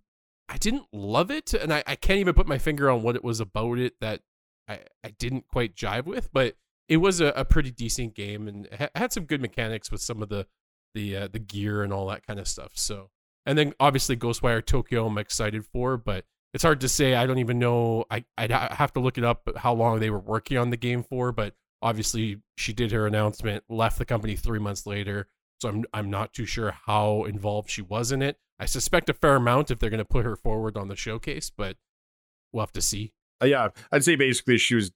[0.51, 3.25] I didn't love it, and I, I can't even put my finger on what it
[3.25, 4.21] was about it that
[4.69, 6.57] I, I didn't quite jive with, but
[6.87, 10.23] it was a, a pretty decent game and ha- had some good mechanics with some
[10.23, 10.47] of the
[10.95, 12.73] the uh, the gear and all that kind of stuff.
[12.75, 13.09] So,
[13.47, 17.15] and then obviously Ghostwire Tokyo, I'm excited for, but it's hard to say.
[17.15, 18.05] I don't even know.
[18.11, 21.03] I I'd have to look it up how long they were working on the game
[21.03, 25.29] for, but obviously she did her announcement, left the company three months later.
[25.61, 28.39] So I'm I'm not too sure how involved she was in it.
[28.59, 31.51] I suspect a fair amount if they're going to put her forward on the showcase,
[31.51, 31.77] but
[32.53, 33.13] we'll have to see.
[33.41, 34.91] Uh, yeah, I'd say basically she was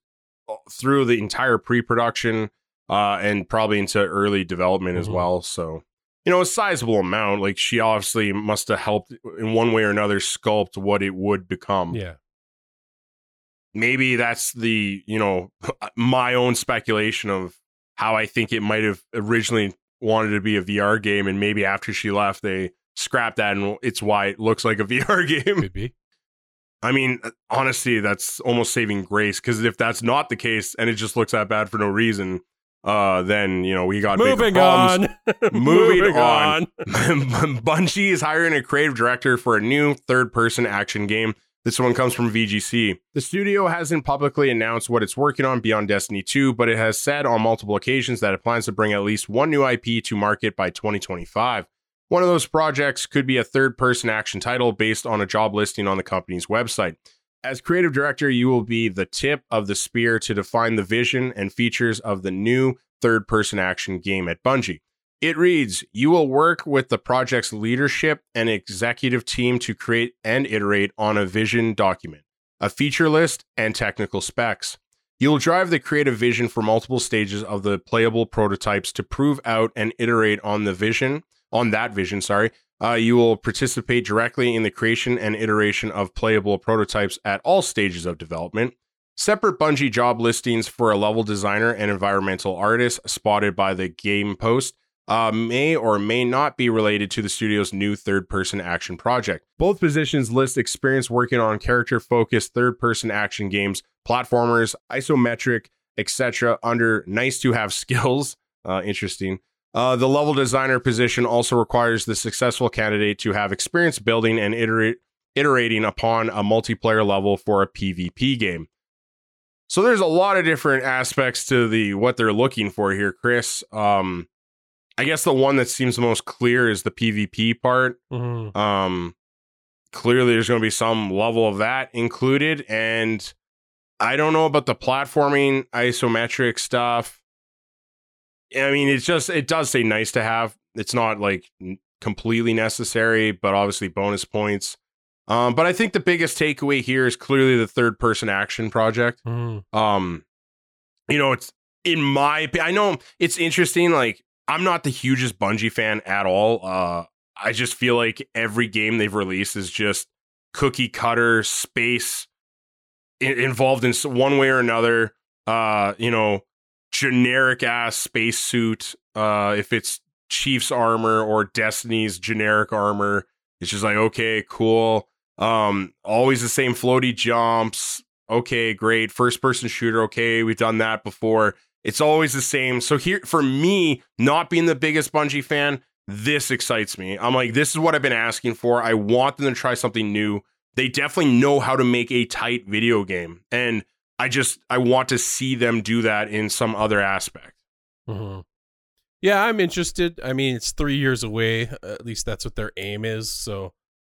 [0.49, 2.51] uh, through the entire pre-production
[2.89, 5.03] uh, and probably into early development mm-hmm.
[5.03, 5.43] as well.
[5.43, 5.85] So
[6.25, 7.41] you know, a sizable amount.
[7.41, 11.49] Like she obviously must have helped in one way or another sculpt what it would
[11.49, 11.95] become.
[11.95, 12.15] Yeah.
[13.75, 15.51] Maybe that's the, you know,
[15.97, 17.57] my own speculation of
[17.95, 21.27] how I think it might have originally wanted to be a VR game.
[21.27, 24.85] And maybe after she left, they scrapped that and it's why it looks like a
[24.85, 25.63] VR game.
[25.63, 25.95] Could be.
[26.85, 30.95] I mean, honestly, that's almost saving grace because if that's not the case and it
[30.95, 32.41] just looks that bad for no reason,
[32.85, 35.09] uh, then you know we got moving on.
[35.53, 36.67] moving, on.
[36.87, 41.35] Bungie is hiring a creative director for a new third-person action game.
[41.65, 42.99] This one comes from VGC.
[43.15, 46.99] The studio hasn't publicly announced what it's working on beyond Destiny 2, but it has
[46.99, 50.17] said on multiple occasions that it plans to bring at least one new IP to
[50.17, 51.67] market by 2025.
[52.09, 55.55] One of those projects could be a third person action title based on a job
[55.55, 56.97] listing on the company's website.
[57.45, 61.33] As creative director, you will be the tip of the spear to define the vision
[61.35, 64.81] and features of the new third person action game at Bungie.
[65.21, 70.47] It reads You will work with the project's leadership and executive team to create and
[70.47, 72.23] iterate on a vision document,
[72.61, 74.79] a feature list, and technical specs.
[75.19, 79.73] You'll drive the creative vision for multiple stages of the playable prototypes to prove out
[79.75, 84.63] and iterate on the vision, on that vision, sorry, uh, you will participate directly in
[84.63, 88.75] the creation and iteration of playable prototypes at all stages of development.
[89.17, 94.37] Separate Bungie job listings for a level designer and environmental artist spotted by the Game
[94.37, 94.75] Post
[95.07, 99.45] uh, may or may not be related to the studio's new third person action project.
[99.59, 105.67] Both positions list experience working on character focused third person action games, platformers, isometric,
[105.99, 106.59] etc.
[106.63, 108.37] under nice to have skills.
[108.65, 109.41] Uh, interesting.
[109.75, 114.55] Uh, the level designer position also requires the successful candidate to have experience building and
[114.55, 114.99] iterate,
[115.35, 118.69] iterating upon a multiplayer level for a PvP game.
[119.69, 123.65] So there's a lot of different aspects to the what they're looking for here, Chris.
[123.73, 124.29] Um,
[124.99, 127.99] I guess the one that seems the most clear is the PvP part.
[128.13, 128.55] Mhm.
[128.55, 129.15] Um,
[129.91, 133.33] clearly, there's going to be some level of that included, and
[133.99, 137.22] I don't know about the platforming isometric stuff.
[138.57, 140.57] I mean, it's just it does say nice to have.
[140.75, 144.77] It's not like n- completely necessary, but obviously bonus points.
[145.29, 149.21] Um, but I think the biggest takeaway here is clearly the third person action project
[149.25, 149.63] Mhm.
[149.73, 150.25] um
[151.09, 151.53] you know it's
[151.85, 156.65] in my i know it's interesting like i'm not the hugest bungie fan at all
[156.65, 157.05] uh
[157.43, 160.07] i just feel like every game they've released is just
[160.55, 162.27] cookie cutter space
[163.21, 165.15] involved in one way or another
[165.47, 166.41] uh you know
[167.03, 168.95] generic ass spacesuit.
[169.15, 173.27] uh if it's chief's armor or destiny's generic armor
[173.61, 179.13] it's just like okay cool um always the same floaty jumps okay, great.
[179.13, 181.55] First person shooter, okay, we've done that before.
[181.85, 182.81] It's always the same.
[182.81, 187.19] So here for me, not being the biggest Bungie fan, this excites me.
[187.19, 188.83] I'm like, this is what I've been asking for.
[188.83, 190.41] I want them to try something new.
[190.75, 193.43] They definitely know how to make a tight video game.
[193.51, 193.85] And
[194.23, 197.55] I just I want to see them do that in some other aspect.
[198.09, 198.45] Mhm.
[199.21, 200.21] Yeah, I'm interested.
[200.23, 201.63] I mean, it's three years away.
[201.83, 203.31] At least that's what their aim is.
[203.31, 203.73] So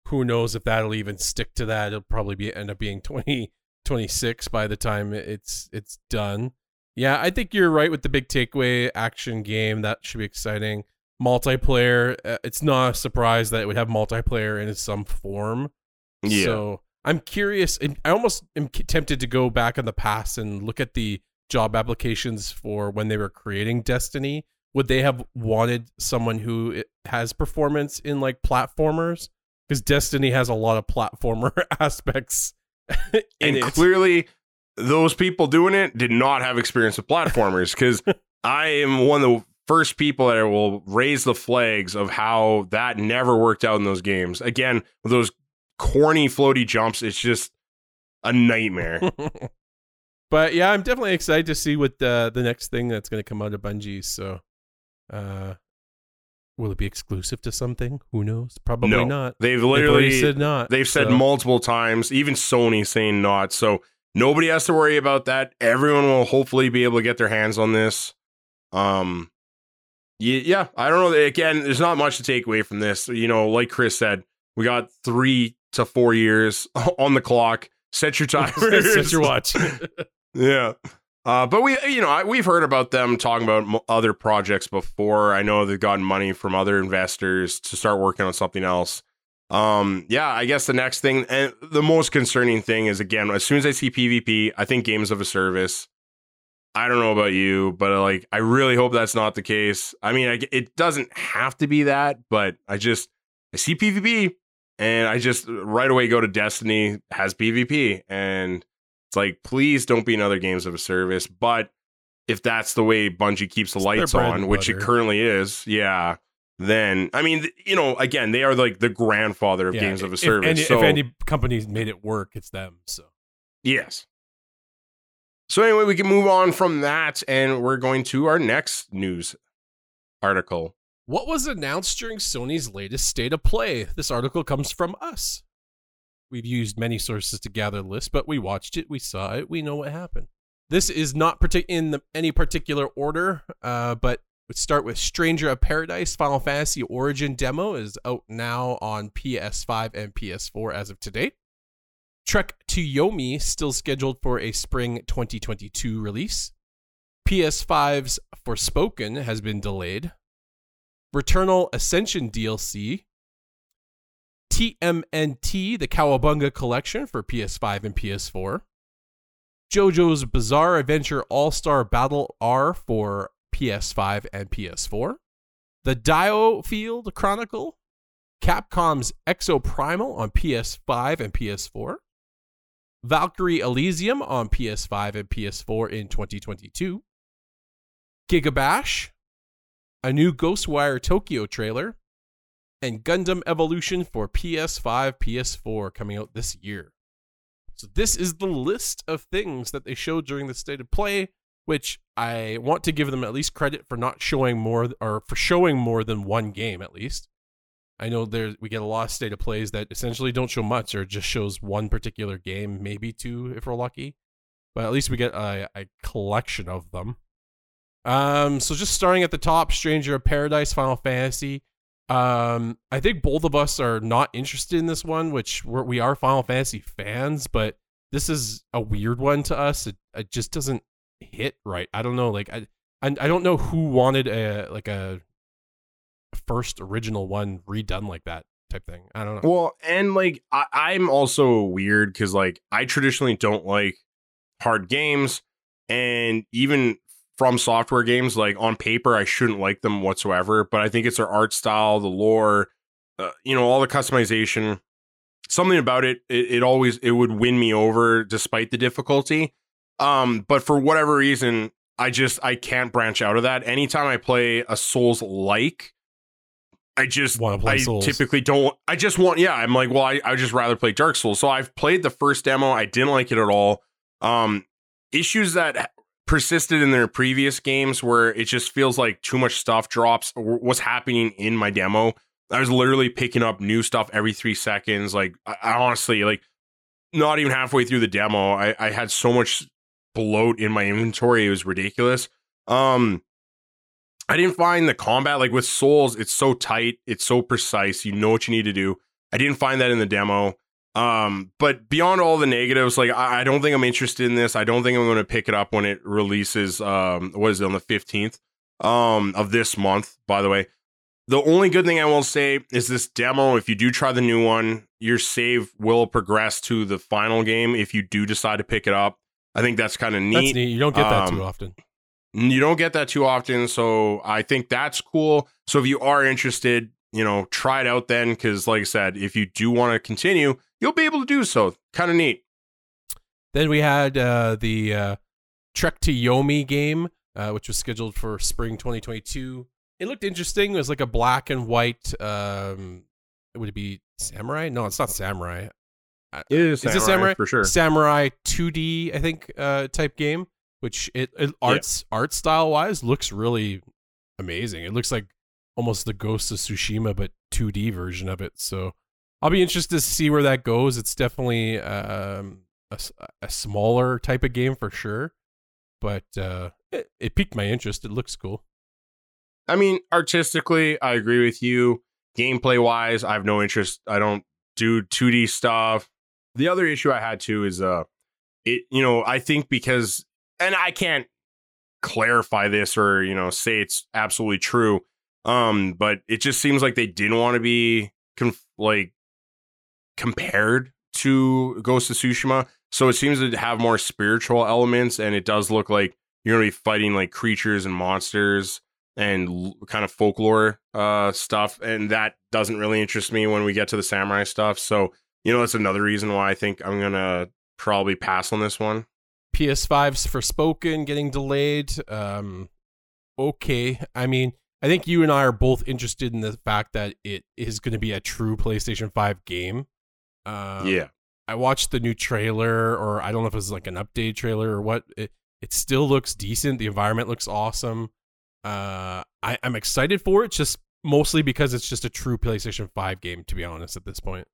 [0.08, 1.88] who knows if that'll even stick to that?
[1.88, 3.52] It'll probably be end up being 20,
[3.86, 6.52] 26 by the time it's it's done.
[6.96, 9.82] Yeah, I think you're right with the big takeaway action game.
[9.82, 10.84] That should be exciting.
[11.22, 12.18] Multiplayer.
[12.24, 15.72] Uh, it's not a surprise that it would have multiplayer in some form.
[16.24, 16.46] Yeah.
[16.46, 17.78] So I'm curious.
[17.78, 21.22] and I almost am tempted to go back in the past and look at the
[21.50, 24.46] job applications for when they were creating Destiny.
[24.74, 29.30] Would they have wanted someone who has performance in like platformers?
[29.68, 32.54] Because Destiny has a lot of platformer aspects.
[33.14, 33.64] in and it.
[33.64, 34.28] clearly
[34.76, 38.02] those people doing it did not have experience with platformers because
[38.44, 42.98] I am one of the first people that will raise the flags of how that
[42.98, 44.42] never worked out in those games.
[44.42, 45.32] Again, those
[45.78, 47.52] corny floaty jumps, it's just
[48.24, 49.02] a nightmare.
[50.32, 53.24] but yeah, I'm definitely excited to see what the the next thing that's going to
[53.28, 54.04] come out of Bungie.
[54.04, 54.40] So,
[55.12, 55.56] uh,
[56.58, 58.00] will it be exclusive to something?
[58.12, 58.58] Who knows?
[58.66, 59.04] Probably No.
[59.06, 59.36] not.
[59.40, 60.70] They've They've literally said not.
[60.70, 63.52] they've said so- multiple times, even Sony saying not.
[63.54, 63.82] So
[64.14, 65.54] nobody has to worry about that.
[65.62, 68.14] Everyone will hopefully be able to get their hands on this.
[68.72, 69.32] Um
[70.18, 71.18] yeah, I don't know.
[71.18, 73.10] Again, there's not much to take away from this.
[73.10, 74.24] You know, like Chris said,
[74.56, 76.68] we got three to four years
[77.00, 77.70] on the clock.
[77.92, 78.52] Set your time.
[78.60, 79.56] Set your watch.
[80.38, 80.74] Yeah.
[81.24, 84.68] Uh, but we, you know, I, we've heard about them talking about mo- other projects
[84.68, 85.34] before.
[85.34, 89.02] I know they've gotten money from other investors to start working on something else.
[89.50, 93.46] Um, yeah, I guess the next thing and the most concerning thing is again, as
[93.46, 95.88] soon as I see PvP, I think games of a service.
[96.76, 99.96] I don't know about you, but like, I really hope that's not the case.
[100.04, 103.08] I mean, I, it doesn't have to be that, but I just
[103.54, 104.34] I see PvP
[104.80, 108.66] and I just right away go to Destiny has PvP and
[109.10, 111.28] it's like, please don't be another games of a service.
[111.28, 111.72] But
[112.28, 116.18] if that's the way Bungie keeps the It's lights on, which it currently is, yeah,
[116.60, 120.12] then I mean, you know, again, they are like the grandfather of Yeah, games of
[120.12, 120.68] a if service.
[120.68, 122.80] so if any companies made it work, it's them.
[122.86, 123.04] So
[123.64, 124.08] yes.
[125.48, 129.36] So anyway, we can move on from that, and we're going to our next news
[130.22, 130.76] article.
[131.08, 133.84] What was announced during Sony's latest state of play?
[133.96, 135.44] This article comes from us.
[136.32, 139.48] We've used many sources to gather the list, but we watched it, we saw it,
[139.48, 140.28] we know what happened.
[140.72, 145.48] This is not partic- in the, any particular order, uh, but let's start with Stranger
[145.50, 151.00] of Paradise Final Fantasy Origin demo is out now on PS5 and PS4 as of
[151.00, 151.34] today.
[152.26, 156.52] Trek to Yomi still scheduled for a spring 2022 release.
[157.30, 160.12] PS5's Forspoken has been delayed.
[161.16, 163.06] Returnal Ascension DLC,
[164.52, 168.62] TMNT, the Cowabunga collection for PS5 and PS4,
[169.72, 175.16] JoJo's Bizarre Adventure All Star Battle R for PS5 and PS4,
[175.86, 177.78] the DioField Chronicle,
[178.44, 181.96] Capcom's Exoprimal on PS5 and PS4,
[183.06, 187.04] Valkyrie Elysium on PS5 and PS4 in 2022,
[188.30, 189.12] Gigabash,
[190.06, 191.96] a new Ghostwire Tokyo trailer,
[192.80, 196.94] and Gundam Evolution for PS5, PS4 coming out this year.
[197.74, 201.30] So this is the list of things that they showed during the state of play,
[201.66, 205.36] which I want to give them at least credit for not showing more or for
[205.36, 207.28] showing more than one game at least.
[208.00, 210.62] I know there we get a lot of state of plays that essentially don't show
[210.62, 214.16] much or just shows one particular game, maybe two if we're lucky.
[214.76, 217.18] But at least we get a, a collection of them.
[218.06, 221.64] Um, so just starting at the top, Stranger of Paradise, Final Fantasy.
[222.08, 226.00] Um, I think both of us are not interested in this one, which we're, we
[226.00, 227.78] are Final Fantasy fans, but
[228.12, 229.88] this is a weird one to us.
[229.88, 230.84] It, it just doesn't
[231.20, 231.90] hit right.
[231.94, 232.30] I don't know.
[232.30, 232.68] Like I,
[233.02, 235.22] I, I don't know who wanted a like a
[236.48, 239.04] first original one redone like that type thing.
[239.16, 239.50] I don't know.
[239.50, 243.98] Well, and like I, I'm also weird because like I traditionally don't like
[244.62, 245.42] hard games,
[245.90, 246.98] and even
[247.38, 251.18] from software games like on paper i shouldn't like them whatsoever but i think it's
[251.18, 252.70] their art style the lore
[253.20, 254.80] uh, you know all the customization
[255.50, 259.54] something about it, it it always it would win me over despite the difficulty
[260.00, 264.18] um but for whatever reason i just i can't branch out of that anytime i
[264.18, 265.92] play a souls like
[266.98, 268.06] I just Want to play I Souls.
[268.06, 271.18] typically don't I just want yeah, I'm like, well, I I just rather play Dark
[271.18, 271.40] Souls.
[271.42, 273.84] So I've played the first demo, I didn't like it at all.
[274.22, 274.66] Um
[275.12, 275.92] issues that
[276.28, 280.80] persisted in their previous games where it just feels like too much stuff drops what's
[280.80, 282.14] happening in my demo.
[282.52, 286.42] I was literally picking up new stuff every 3 seconds like I, I honestly like
[287.14, 289.68] not even halfway through the demo, I I had so much
[290.14, 292.30] bloat in my inventory, it was ridiculous.
[292.68, 293.22] Um
[294.28, 298.12] I didn't find the combat like with Souls, it's so tight, it's so precise, you
[298.12, 298.96] know what you need to do.
[299.32, 300.56] I didn't find that in the demo.
[300.96, 304.56] Um, but beyond all the negatives, like I, I don't think I'm interested in this.
[304.56, 306.80] I don't think I'm going to pick it up when it releases.
[306.80, 308.40] Um, what is it on the 15th
[308.82, 310.18] um of this month?
[310.28, 310.68] By the way,
[311.28, 313.56] the only good thing I will say is this demo.
[313.58, 317.76] If you do try the new one, your save will progress to the final game.
[317.76, 319.18] If you do decide to pick it up,
[319.54, 320.34] I think that's kind of neat.
[320.36, 320.70] That's neat.
[320.70, 321.76] You don't get that Um, too often.
[322.34, 325.48] You don't get that too often, so I think that's cool.
[325.68, 329.18] So if you are interested, you know, try it out then, because like I said,
[329.18, 331.76] if you do want to continue, you'll be able to do so.
[331.94, 332.44] Kind of neat.
[333.54, 335.16] Then we had uh, the uh,
[335.74, 339.66] Trek to Yomi game, uh, which was scheduled for spring 2022.
[340.00, 340.74] It looked interesting.
[340.74, 342.14] It was like a black and white.
[342.22, 343.04] Um,
[343.56, 344.68] would it be samurai?
[344.68, 345.70] No, it's not samurai.
[346.50, 347.64] It is, Is it samurai for sure.
[347.64, 350.48] Samurai 2D, I think, uh, type game.
[350.82, 353.82] Which it, it arts art style wise looks really
[354.38, 354.84] amazing.
[354.84, 355.26] It looks like
[355.76, 358.54] almost the Ghost of Tsushima, but 2D version of it.
[358.56, 358.94] So
[359.42, 360.98] I'll be interested to see where that goes.
[360.98, 362.62] It's definitely um,
[362.92, 363.00] a,
[363.42, 365.34] a smaller type of game for sure,
[366.02, 368.06] but uh, it, it piqued my interest.
[368.06, 368.64] It looks cool.
[369.68, 372.04] I mean, artistically, I agree with you.
[372.38, 374.02] Gameplay wise, I have no interest.
[374.08, 374.44] I don't
[374.76, 376.10] do 2D stuff.
[376.56, 378.04] The other issue I had too is uh
[378.66, 380.26] it you know, I think because
[380.60, 381.28] and I can't
[382.02, 385.02] clarify this or, you know, say it's absolutely true.
[385.46, 389.14] Um, but it just seems like they didn't want to be conf- like
[390.18, 392.68] compared to Ghost of Tsushima.
[392.92, 396.68] So it seems to have more spiritual elements and it does look like you're to
[396.68, 398.82] be fighting like creatures and monsters
[399.18, 403.72] and l- kind of folklore uh stuff and that doesn't really interest me when we
[403.72, 405.14] get to the samurai stuff so
[405.46, 409.06] you know that's another reason why i think i'm gonna probably pass on this one
[409.56, 411.94] PS5's Forspoken getting delayed.
[412.10, 412.68] Um,
[413.40, 414.52] okay, I mean,
[414.86, 417.94] I think you and I are both interested in the fact that it is going
[417.94, 419.88] to be a true PlayStation Five game.
[420.46, 421.08] Um, yeah
[421.48, 424.36] I watched the new trailer, or I don't know if it was like an update
[424.36, 425.04] trailer or what.
[425.18, 426.78] It it still looks decent.
[426.78, 428.12] The environment looks awesome.
[428.64, 433.22] Uh, I, I'm excited for it, just mostly because it's just a true PlayStation Five
[433.22, 433.44] game.
[433.48, 434.48] To be honest, at this point,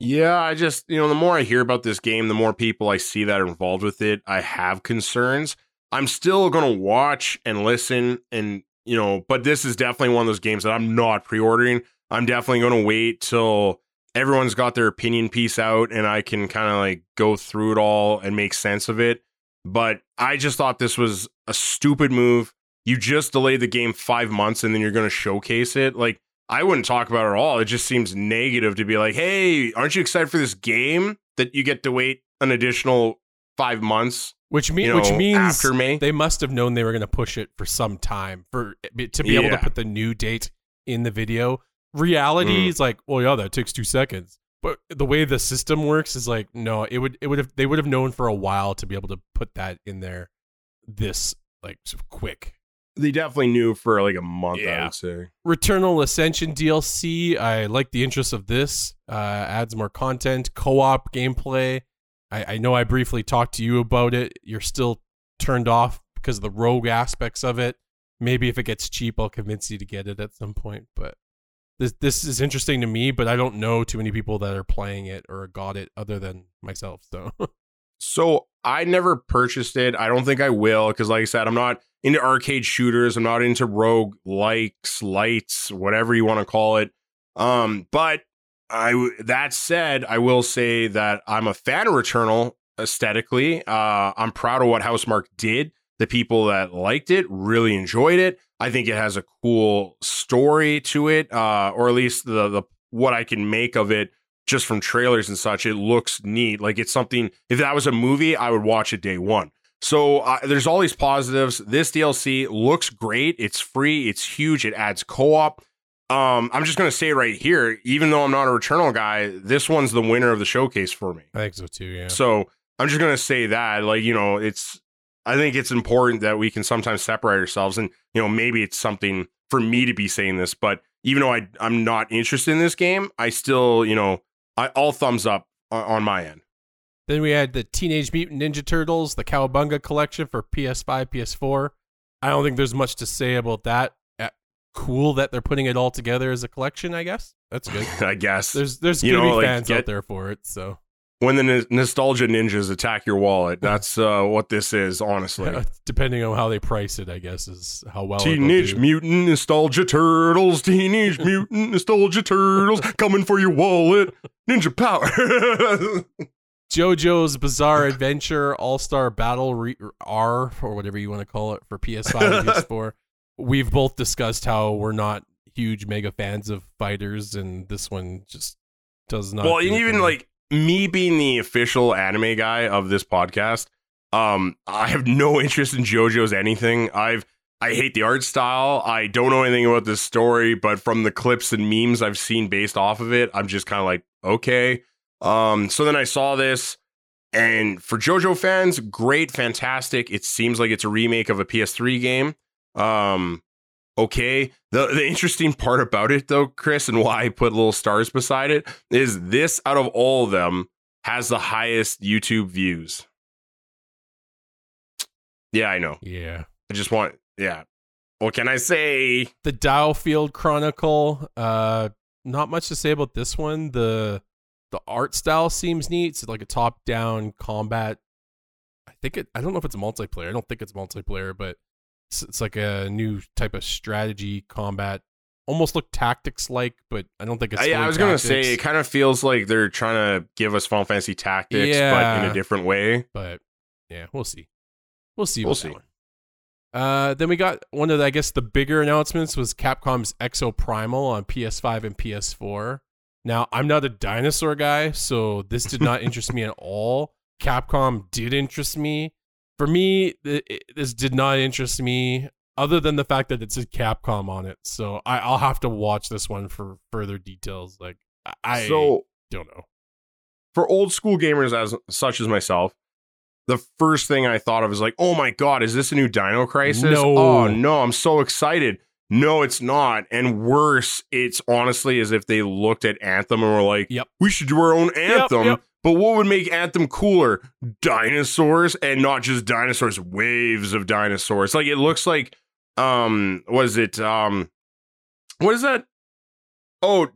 [0.00, 2.88] yeah i just you know the more i hear about this game the more people
[2.88, 5.56] i see that are involved with it i have concerns
[5.92, 10.26] i'm still gonna watch and listen and you know but this is definitely one of
[10.26, 13.80] those games that i'm not pre-ordering i'm definitely gonna wait till
[14.14, 17.78] everyone's got their opinion piece out and I can kind of like go through it
[17.78, 19.22] all and make sense of it.
[19.64, 22.52] But I just thought this was a stupid move.
[22.84, 25.94] You just delayed the game five months and then you're going to showcase it.
[25.94, 26.18] Like,
[26.48, 27.58] I wouldn't talk about it at all.
[27.60, 31.54] It just seems negative to be like, hey, aren't you excited for this game that
[31.54, 33.20] you get to wait an additional
[33.56, 34.34] five months?
[34.50, 35.96] Which mean You know, which means after May.
[35.96, 38.74] they must have known they were going to push it for some time for
[39.12, 40.50] to be able to put the new date
[40.86, 41.62] in the video.
[41.94, 42.68] Reality Mm.
[42.68, 44.38] is like, well, yeah, that takes two seconds.
[44.62, 47.64] But the way the system works is like, no, it would it would have they
[47.64, 50.28] would have known for a while to be able to put that in there
[50.86, 52.54] this like sort of quick.
[52.96, 55.28] They definitely knew for like a month, I would say.
[55.46, 57.38] Returnal Ascension DLC.
[57.38, 58.94] I like the interest of this.
[59.08, 61.82] Uh, adds more content, co-op gameplay.
[62.30, 64.38] I, I know I briefly talked to you about it.
[64.42, 65.02] You're still
[65.38, 67.76] turned off because of the rogue aspects of it.
[68.20, 70.86] Maybe if it gets cheap, I'll convince you to get it at some point.
[70.94, 71.14] But
[71.78, 73.10] this this is interesting to me.
[73.10, 76.18] But I don't know too many people that are playing it or got it other
[76.18, 77.02] than myself.
[77.10, 77.32] So
[78.00, 79.94] So I never purchased it.
[79.94, 83.16] I don't think I will because, like I said, I'm not into arcade shooters.
[83.16, 86.90] I'm not into rogue likes, lights, whatever you want to call it.
[87.36, 88.22] Um, but
[88.70, 93.64] I w- that said, I will say that I'm a fan of Returnal aesthetically.
[93.66, 95.72] Uh, I'm proud of what Housemarque did.
[95.98, 98.38] The people that liked it really enjoyed it.
[98.58, 102.62] I think it has a cool story to it, uh, or at least the the
[102.90, 104.10] what I can make of it
[104.46, 106.60] just from trailers and such, it looks neat.
[106.60, 107.30] Like it's something.
[107.48, 109.50] If that was a movie, I would watch it day one.
[109.82, 111.58] So uh, there's all these positives.
[111.58, 113.36] This DLC looks great.
[113.38, 114.08] It's free.
[114.08, 114.64] It's huge.
[114.66, 115.62] It adds co-op.
[116.10, 119.68] Um, I'm just gonna say right here, even though I'm not a Returnal guy, this
[119.68, 121.22] one's the winner of the showcase for me.
[121.34, 121.84] I think so too.
[121.84, 122.08] Yeah.
[122.08, 124.80] So I'm just gonna say that, like you know, it's.
[125.26, 128.78] I think it's important that we can sometimes separate ourselves, and you know, maybe it's
[128.78, 132.58] something for me to be saying this, but even though I I'm not interested in
[132.58, 134.22] this game, I still you know
[134.56, 136.40] I all thumbs up on, on my end.
[137.08, 141.70] Then we had the Teenage Mutant Ninja Turtles, the Cowabunga collection for PS5, PS4.
[142.22, 143.94] I don't think there's much to say about that.
[144.74, 146.94] Cool that they're putting it all together as a collection.
[146.94, 147.86] I guess that's good.
[148.00, 150.40] I guess There's there's You gonna know, be like, fans get- out there for it.
[150.46, 150.78] So
[151.18, 155.00] when the n- nostalgia ninjas attack your wallet, that's uh, what this is.
[155.02, 155.52] Honestly,
[155.84, 158.20] depending on how they price it, I guess is how well.
[158.20, 158.74] Teenage.
[158.76, 164.14] Mutant Nostalgia Turtles, Teenage Mutant Nostalgia Turtles, coming for your wallet,
[164.48, 166.04] Ninja Power.
[166.72, 171.62] JoJo's Bizarre Adventure All Star Battle Re- R or whatever you want to call it
[171.68, 172.92] for PS5 and PS4.
[173.40, 175.24] We've both discussed how we're not
[175.54, 178.56] huge mega fans of fighters, and this one just
[179.08, 179.44] does not.
[179.44, 180.02] well, and even me.
[180.02, 183.66] like me being the official anime guy of this podcast,
[184.12, 186.90] um, I have no interest in JoJo's anything.
[186.92, 187.24] I've
[187.60, 188.82] I hate the art style.
[188.86, 192.48] I don't know anything about this story, but from the clips and memes I've seen
[192.48, 194.82] based off of it, I'm just kind of like, okay.
[195.20, 196.78] Um, so then I saw this,
[197.34, 200.10] and for JoJo fans, great, fantastic.
[200.10, 202.34] It seems like it's a remake of a PS3 game.
[202.74, 203.42] Um,
[203.98, 204.52] okay.
[204.72, 208.50] The the interesting part about it though, Chris, and why I put little stars beside
[208.50, 210.68] it is this out of all of them
[211.04, 213.06] has the highest YouTube views.
[215.52, 215.98] Yeah, I know.
[216.02, 217.64] yeah, I just want yeah.
[218.20, 219.28] What can I say?
[219.44, 221.28] the DioField Chronicle.
[221.36, 221.88] Uh,
[222.24, 223.70] not much to say about this one.
[223.70, 224.22] the
[224.70, 226.08] The art style seems neat.
[226.08, 227.98] It's like a top down combat.
[228.86, 229.28] I think it.
[229.34, 230.28] I don't know if it's a multiplayer.
[230.28, 231.56] I don't think it's multiplayer, but
[232.10, 235.02] it's, it's like a new type of strategy combat.
[235.46, 237.62] Almost look tactics like, but I don't think it's.
[237.62, 240.54] Uh, yeah, I was gonna say it kind of feels like they're trying to give
[240.54, 243.06] us Final Fantasy Tactics, but in a different way.
[243.12, 243.40] but
[243.88, 244.48] yeah, we'll see.
[245.16, 245.44] We'll see.
[245.44, 245.74] We'll see.
[246.72, 251.10] Uh, then we got one of the, I guess the bigger announcements was Capcom's Exoprimal
[251.10, 252.78] on PS5 and PS4.
[253.24, 257.12] Now I'm not a dinosaur guy, so this did not interest me at all.
[257.42, 259.14] Capcom did interest me.
[259.60, 263.70] For me, it- this did not interest me, other than the fact that it said
[263.70, 264.56] Capcom on it.
[264.64, 267.76] So I, I'll have to watch this one for further details.
[267.78, 267.98] Like
[268.42, 269.64] I, so don't know.
[270.54, 272.72] for old school gamers as such as myself,
[273.48, 276.08] the first thing I thought of is like, oh my god, is this a new
[276.08, 276.84] Dino Crisis?
[276.84, 277.18] No.
[277.18, 278.78] Oh no, I'm so excited.
[279.10, 280.04] No, it's not.
[280.10, 284.08] And worse, it's honestly as if they looked at Anthem and were like, Yep.
[284.20, 285.44] we should do our own Anthem.
[285.46, 285.62] yep.
[285.82, 287.40] But what would make Anthem cooler?
[287.80, 291.54] Dinosaurs and not just dinosaurs, waves of dinosaurs.
[291.54, 292.36] Like it looks like
[292.76, 293.98] um what is it?
[293.98, 294.50] Um
[295.38, 295.86] what is that?
[296.82, 297.08] Oh,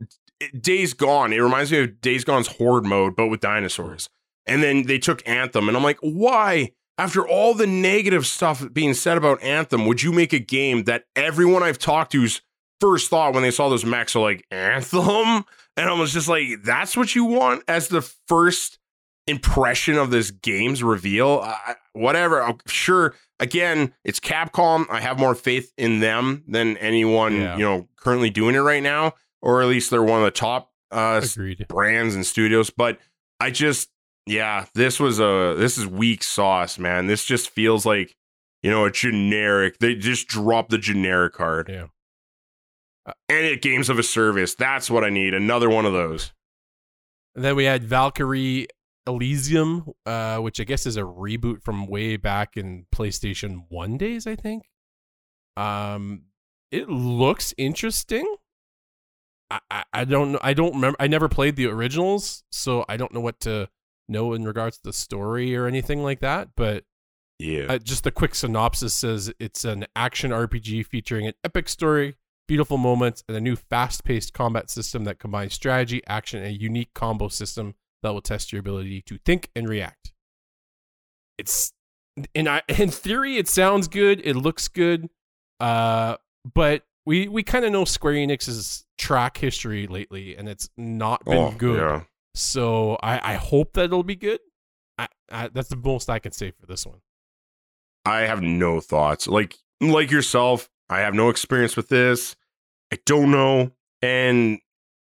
[0.59, 1.31] Days Gone.
[1.31, 4.09] It reminds me of Days Gone's horde mode, but with dinosaurs.
[4.45, 6.71] And then they took Anthem, and I'm like, why?
[6.97, 11.05] After all the negative stuff being said about Anthem, would you make a game that
[11.15, 12.41] everyone I've talked to's
[12.85, 15.45] first thought when they saw those mechs are like, Anthem?
[15.77, 18.79] And I was just like, that's what you want as the first
[19.27, 21.41] impression of this game's reveal?
[21.43, 22.41] I, whatever.
[22.43, 24.85] I'm sure, again, it's Capcom.
[24.89, 27.57] I have more faith in them than anyone, Yeah.
[27.57, 30.71] you know, currently doing it right now, or at least they're one of the top
[30.91, 31.65] uh, Agreed.
[31.67, 32.69] brands and studios.
[32.69, 32.99] But
[33.39, 33.89] I just,
[34.27, 37.07] yeah, this was a this is weak sauce, man.
[37.07, 38.15] This just feels like
[38.63, 39.79] you know a generic.
[39.79, 41.67] They just dropped the generic card.
[41.69, 41.87] Yeah.
[43.29, 44.55] And it games of a service.
[44.55, 45.33] That's what I need.
[45.33, 46.33] Another one of those.
[47.35, 48.67] And then we had Valkyrie
[49.05, 54.25] Elysium, uh, which I guess is a reboot from way back in PlayStation 1 days,
[54.25, 54.63] I think.
[55.57, 56.23] Um,
[56.71, 58.35] it looks interesting.
[59.51, 60.39] I, I, I don't know.
[60.41, 60.97] I don't remember.
[60.99, 63.69] I never played the originals, so I don't know what to
[64.09, 66.49] know in regards to the story or anything like that.
[66.55, 66.85] But
[67.37, 67.65] Yeah.
[67.69, 72.15] uh, just a quick synopsis says it's an action RPG featuring an epic story,
[72.47, 76.93] beautiful moments, and a new fast-paced combat system that combines strategy, action, and a unique
[76.93, 80.13] combo system that will test your ability to think and react.
[81.37, 81.73] It's
[82.33, 85.09] in I in theory it sounds good, it looks good,
[85.59, 86.17] uh,
[86.53, 91.37] but we we kind of know Square Enix's track history lately, and it's not been
[91.37, 91.79] Oh, good.
[91.79, 92.03] yeah.
[92.35, 94.39] So I I hope that it'll be good.
[94.97, 96.99] I, I, that's the most I can say for this one.
[98.05, 99.27] I have no thoughts.
[99.27, 102.35] Like like yourself, I have no experience with this.
[102.91, 103.71] I don't know,
[104.01, 104.59] and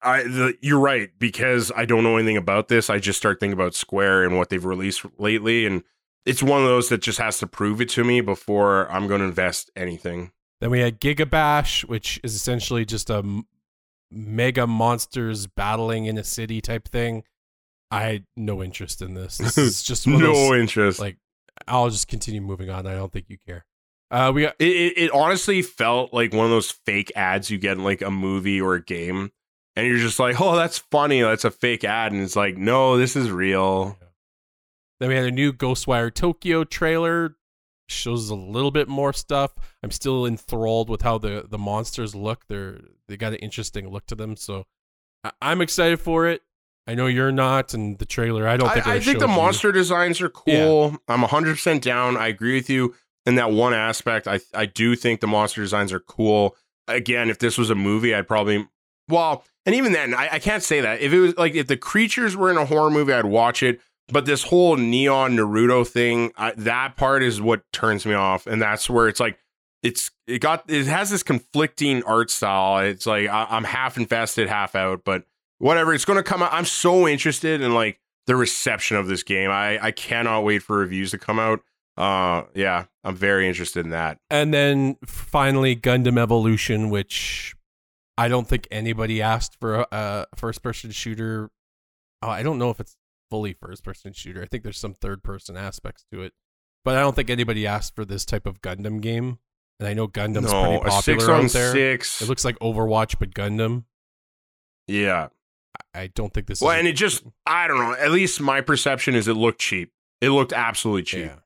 [0.02, 2.90] I the, you're right because I don't know anything about this.
[2.90, 5.82] I just start thinking about Square and what they've released lately, and
[6.26, 9.20] it's one of those that just has to prove it to me before I'm going
[9.20, 10.32] to invest anything.
[10.60, 13.46] Then we had Gigabash, which is essentially just a m-
[14.10, 17.24] mega monsters battling in a city type thing.
[17.90, 19.38] I had no interest in this.
[19.38, 21.00] This is just no those, interest.
[21.00, 21.16] like
[21.66, 22.86] I'll just continue moving on.
[22.86, 23.64] I don't think you care.
[24.12, 27.78] Uh, we got it, it, honestly felt like one of those fake ads you get
[27.78, 29.32] in like a movie or a game,
[29.74, 31.22] and you're just like, "Oh, that's funny.
[31.22, 33.96] That's a fake ad," and it's like, "No, this is real."
[35.00, 37.36] Then we had a new Ghostwire Tokyo trailer.
[37.88, 39.54] Shows a little bit more stuff.
[39.82, 42.46] I'm still enthralled with how the the monsters look.
[42.48, 44.36] They're they got an interesting look to them.
[44.36, 44.66] So
[45.24, 46.42] I, I'm excited for it.
[46.86, 48.46] I know you're not, and the trailer.
[48.46, 48.86] I don't think.
[48.86, 49.34] I, I think the you.
[49.34, 50.98] monster designs are cool.
[51.08, 52.18] I'm 100% down.
[52.18, 52.94] I agree with you
[53.26, 54.26] in that one aspect.
[54.28, 56.56] I I do think the monster designs are cool.
[56.88, 58.66] Again, if this was a movie, I'd probably
[59.08, 61.00] well, and even then, I, I can't say that.
[61.00, 63.80] If it was like if the creatures were in a horror movie, I'd watch it.
[64.08, 68.60] But this whole neon Naruto thing, I, that part is what turns me off, and
[68.60, 69.38] that's where it's like
[69.82, 72.78] it's it got it has this conflicting art style.
[72.84, 75.24] It's like I, I'm half invested, half out, but
[75.58, 75.94] whatever.
[75.94, 76.52] It's going to come out.
[76.52, 79.50] I'm so interested in like the reception of this game.
[79.50, 81.60] I I cannot wait for reviews to come out.
[81.96, 84.18] Uh, yeah, I'm very interested in that.
[84.30, 87.54] And then finally, Gundam Evolution, which
[88.16, 91.50] I don't think anybody asked for a, a first person shooter.
[92.22, 92.96] Oh, I don't know if it's
[93.30, 94.42] fully first person shooter.
[94.42, 96.32] I think there's some third person aspects to it,
[96.84, 99.38] but I don't think anybody asked for this type of Gundam game.
[99.80, 101.72] And I know Gundam's no, pretty a six popular on out there.
[101.72, 102.22] six.
[102.22, 103.84] It looks like Overwatch, but Gundam.
[104.86, 105.28] yeah.
[105.94, 106.60] I- don't think this.
[106.60, 107.94] Well, and it just I don't know.
[107.94, 109.90] At least my perception is it looked cheap.
[110.20, 111.26] It looked absolutely cheap.
[111.26, 111.36] yeah.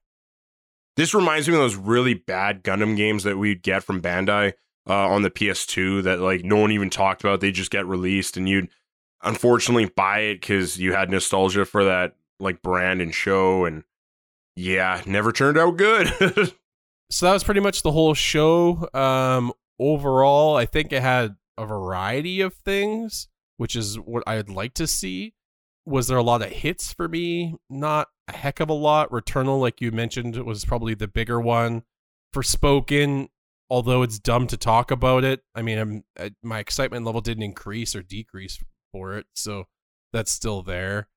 [0.96, 4.54] This reminds me of those really bad Gundam games that we'd get from Bandai
[4.88, 7.40] uh, on the PS2 that like no one even talked about.
[7.40, 8.68] They just get released, and you'd
[9.22, 13.66] unfortunately buy it because you had nostalgia for that like brand and show.
[13.66, 13.84] And
[14.54, 16.08] yeah, never turned out good.
[17.10, 18.88] so that was pretty much the whole show.
[18.94, 23.28] Um, overall, I think it had a variety of things,
[23.58, 25.34] which is what I'd like to see.
[25.84, 27.56] Was there a lot of hits for me?
[27.68, 29.10] Not a heck of a lot.
[29.10, 31.82] Returnal, like you mentioned, was probably the bigger one.
[32.34, 33.28] Forspoken,
[33.70, 37.94] although it's dumb to talk about it, I mean, uh, my excitement level didn't increase
[37.94, 38.62] or decrease
[38.92, 39.64] for it, so
[40.12, 41.08] that's still there.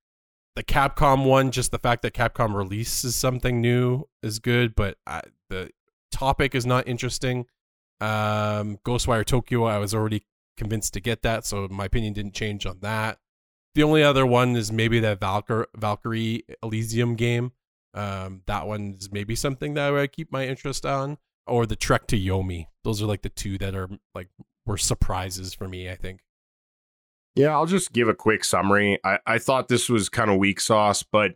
[0.55, 5.21] The Capcom one, just the fact that Capcom releases something new is good, but I,
[5.49, 5.71] the
[6.11, 7.45] topic is not interesting.
[8.01, 10.25] Um, Ghostwire Tokyo, I was already
[10.57, 13.19] convinced to get that, so my opinion didn't change on that.
[13.75, 17.51] The only other one is maybe that Valkyr- Valkyrie Elysium game.
[17.93, 21.17] Um, that one's maybe something that I keep my interest on,
[21.47, 22.67] or the Trek to Yomi.
[22.83, 24.29] Those are like the two that are like
[24.65, 25.89] were surprises for me.
[25.89, 26.21] I think.
[27.35, 28.99] Yeah, I'll just give a quick summary.
[29.03, 31.35] I, I thought this was kind of weak sauce, but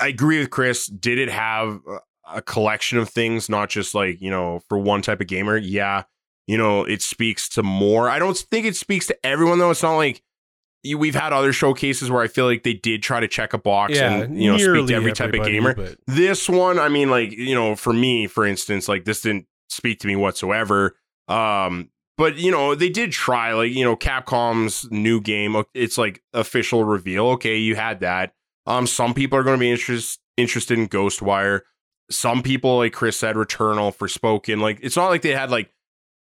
[0.00, 0.86] I agree with Chris.
[0.86, 1.80] Did it have
[2.28, 5.56] a- collection of things, not just like, you know, for one type of gamer?
[5.56, 6.02] Yeah.
[6.46, 8.10] You know, it speaks to more.
[8.10, 9.70] I don't think it speaks to everyone, though.
[9.70, 10.22] It's not like
[10.94, 13.94] we've had other showcases where I feel like they did try to check a box
[14.22, 15.74] and, you know, speak to every type of gamer.
[15.74, 19.46] but- This one, I mean, like, you know, for me, for instance, like this didn't
[19.68, 20.96] speak to me whatsoever.
[21.28, 26.22] Um, but you know, they did try, like, you know, Capcom's new game, it's like
[26.32, 27.26] official reveal.
[27.30, 28.32] Okay, you had that.
[28.66, 31.60] Um, some people are going to be interest, interested in Ghostwire.
[32.10, 34.60] Some people, like Chris said, Returnal Forspoken.
[34.60, 35.70] Like, it's not like they had like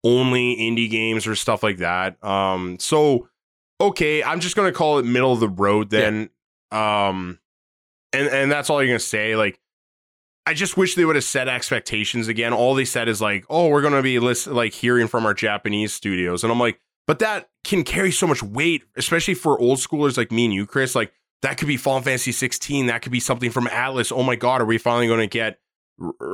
[0.04, 2.22] only indie games or stuff like that.
[2.24, 3.28] Um, so
[3.80, 6.30] okay, I'm just gonna call it middle of the road then.
[6.70, 7.38] Um,
[8.12, 9.36] and and that's all you're gonna say.
[9.36, 9.58] Like,
[10.46, 12.52] I just wish they would have set expectations again.
[12.52, 15.92] All they said is like, oh, we're gonna be list- like hearing from our Japanese
[15.92, 20.16] studios, and I'm like, but that can carry so much weight, especially for old schoolers
[20.16, 20.94] like me and you, Chris.
[20.94, 21.12] Like
[21.42, 22.86] that could be Final Fantasy 16.
[22.86, 24.12] That could be something from Atlus.
[24.12, 25.58] Oh my god, are we finally gonna get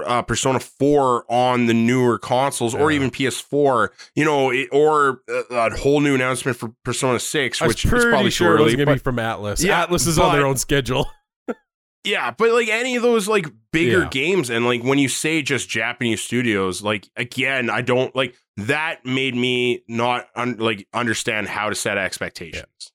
[0.07, 5.55] uh, Persona 4 on the newer consoles or even PS4, you know, it, or a,
[5.55, 8.75] a whole new announcement for Persona 6, I was which is probably sure it was
[8.75, 9.65] going to be from Atlus.
[9.65, 11.11] Yeah, Atlus is on their own schedule.
[12.05, 14.09] yeah, but like any of those like bigger Yeah.
[14.11, 19.05] games, and like when you say just Japanese studios, like again, I don't like that
[19.05, 22.93] made me not un- like understand how to set expectations.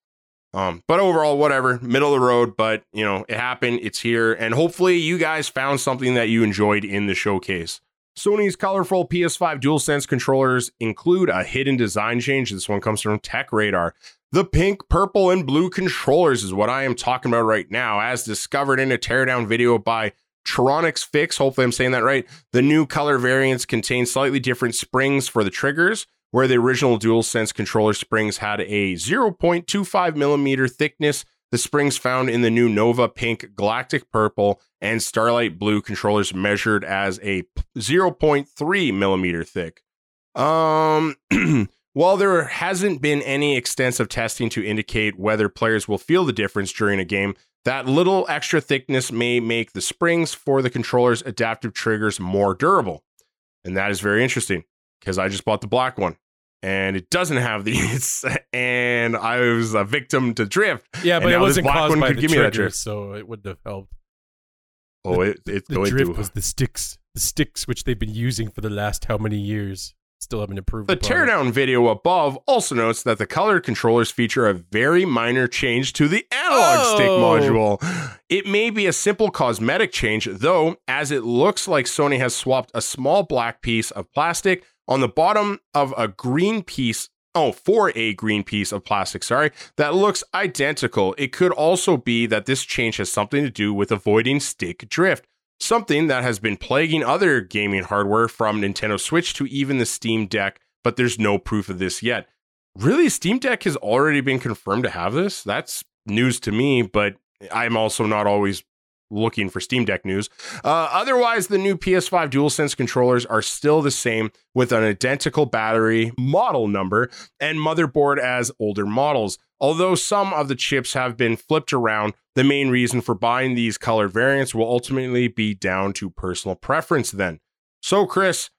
[0.53, 2.57] Um, but overall, whatever, middle of the road.
[2.57, 3.79] But you know, it happened.
[3.81, 7.81] It's here, and hopefully, you guys found something that you enjoyed in the showcase.
[8.17, 12.51] Sony's colorful PS5 DualSense controllers include a hidden design change.
[12.51, 13.95] This one comes from Tech Radar.
[14.33, 18.23] The pink, purple, and blue controllers is what I am talking about right now, as
[18.23, 20.13] discovered in a teardown video by
[20.45, 21.37] TronicsFix.
[21.37, 22.25] Hopefully, I'm saying that right.
[22.51, 27.53] The new color variants contain slightly different springs for the triggers, where the original DualSense
[27.53, 31.25] controller springs had a 0.25 millimeter thickness.
[31.51, 36.85] The springs found in the new Nova Pink, Galactic Purple, and Starlight Blue controllers measured
[36.85, 37.43] as a
[37.77, 39.83] 0.3 millimeter thick.
[40.33, 41.17] Um,
[41.93, 46.71] while there hasn't been any extensive testing to indicate whether players will feel the difference
[46.71, 51.73] during a game, that little extra thickness may make the springs for the controller's adaptive
[51.73, 53.03] triggers more durable.
[53.65, 54.63] And that is very interesting
[55.01, 56.15] because I just bought the black one
[56.63, 58.23] and it doesn't have these.
[58.53, 60.87] and I was a victim to drift.
[61.03, 62.75] Yeah, but it wasn't black caused one by could the give me that triggers, drift.
[62.77, 63.93] so it wouldn't have helped.
[65.03, 66.17] Oh, it, it, The it drift do.
[66.17, 69.95] was the sticks, the sticks which they've been using for the last how many years.
[70.19, 70.87] Still haven't improved.
[70.87, 75.47] The upon teardown video above also notes that the colored controllers feature a very minor
[75.47, 77.19] change to the analog stick Oh.
[77.81, 78.17] module.
[78.29, 82.69] It may be a simple cosmetic change, though, as it looks like Sony has swapped
[82.75, 87.09] a small black piece of plastic on the bottom of a green piece.
[87.33, 91.15] Oh, for a green piece of plastic, sorry, that looks identical.
[91.17, 95.25] It could also be that this change has something to do with avoiding stick drift
[95.61, 100.27] something that has been plaguing other gaming hardware from Nintendo Switch to even the Steam
[100.27, 102.27] Deck, but there's no proof of this yet.
[102.75, 105.43] Really, Steam Deck has already been confirmed to have this?
[105.43, 107.15] That's news to me, but
[107.51, 108.63] I'm also not always
[109.11, 110.29] looking for Steam Deck news.
[110.63, 116.11] Uh, otherwise, the new PS5 DualSense controllers are still the same with an identical battery,
[116.17, 117.09] model number,
[117.39, 119.37] and motherboard as older models.
[119.59, 123.77] Although some of the chips have been flipped around, the main reason for buying these
[123.77, 127.39] color variants will ultimately be down to personal preference then.
[127.81, 128.49] So, Chris,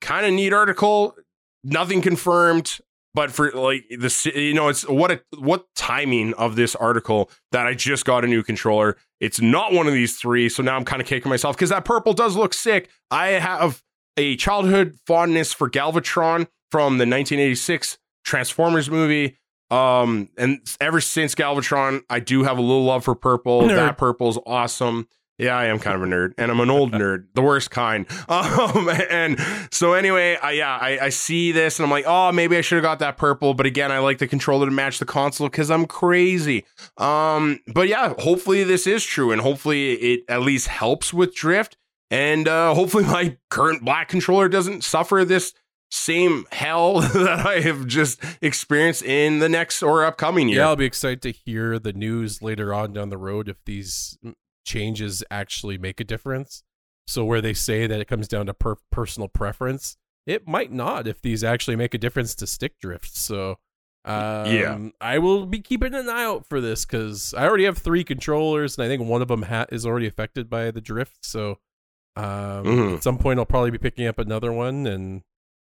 [0.00, 1.14] kind of neat article,
[1.62, 2.78] nothing confirmed,
[3.14, 7.66] but for like the you know, it's what a what timing of this article that
[7.66, 8.96] I just got a new controller.
[9.20, 11.84] It's not one of these three, so now I'm kind of kicking myself because that
[11.84, 12.88] purple does look sick.
[13.10, 13.82] I have
[14.16, 19.38] a childhood fondness for Galvatron from the 1986 Transformers movie.
[19.70, 23.62] Um, and ever since Galvatron, I do have a little love for purple.
[23.62, 23.98] Nerd.
[23.98, 25.06] That is awesome.
[25.40, 28.06] Yeah, I am kind of a nerd, and I'm an old nerd, the worst kind.
[28.30, 29.38] Um, and
[29.70, 32.76] so anyway, I, yeah, I, I see this, and I'm like, oh, maybe I should
[32.76, 33.54] have got that purple.
[33.54, 36.64] But again, I like the controller to match the console because I'm crazy.
[36.96, 41.76] Um, but yeah, hopefully this is true, and hopefully it at least helps with drift,
[42.10, 45.52] and uh, hopefully my current black controller doesn't suffer this
[45.90, 50.58] same hell that I have just experienced in the next or upcoming year.
[50.58, 54.16] Yeah, I'll be excited to hear the news later on down the road if these
[54.64, 56.62] changes actually make a difference.
[57.06, 59.96] So where they say that it comes down to per- personal preference,
[60.26, 63.16] it might not if these actually make a difference to stick drift.
[63.16, 63.56] So
[64.04, 64.88] um, Yeah.
[65.00, 68.78] I will be keeping an eye out for this because I already have three controllers
[68.78, 71.18] and I think one of them ha- is already affected by the drift.
[71.24, 71.58] So
[72.16, 72.96] um, Mhm.
[72.96, 75.22] at some point I'll probably be picking up another one and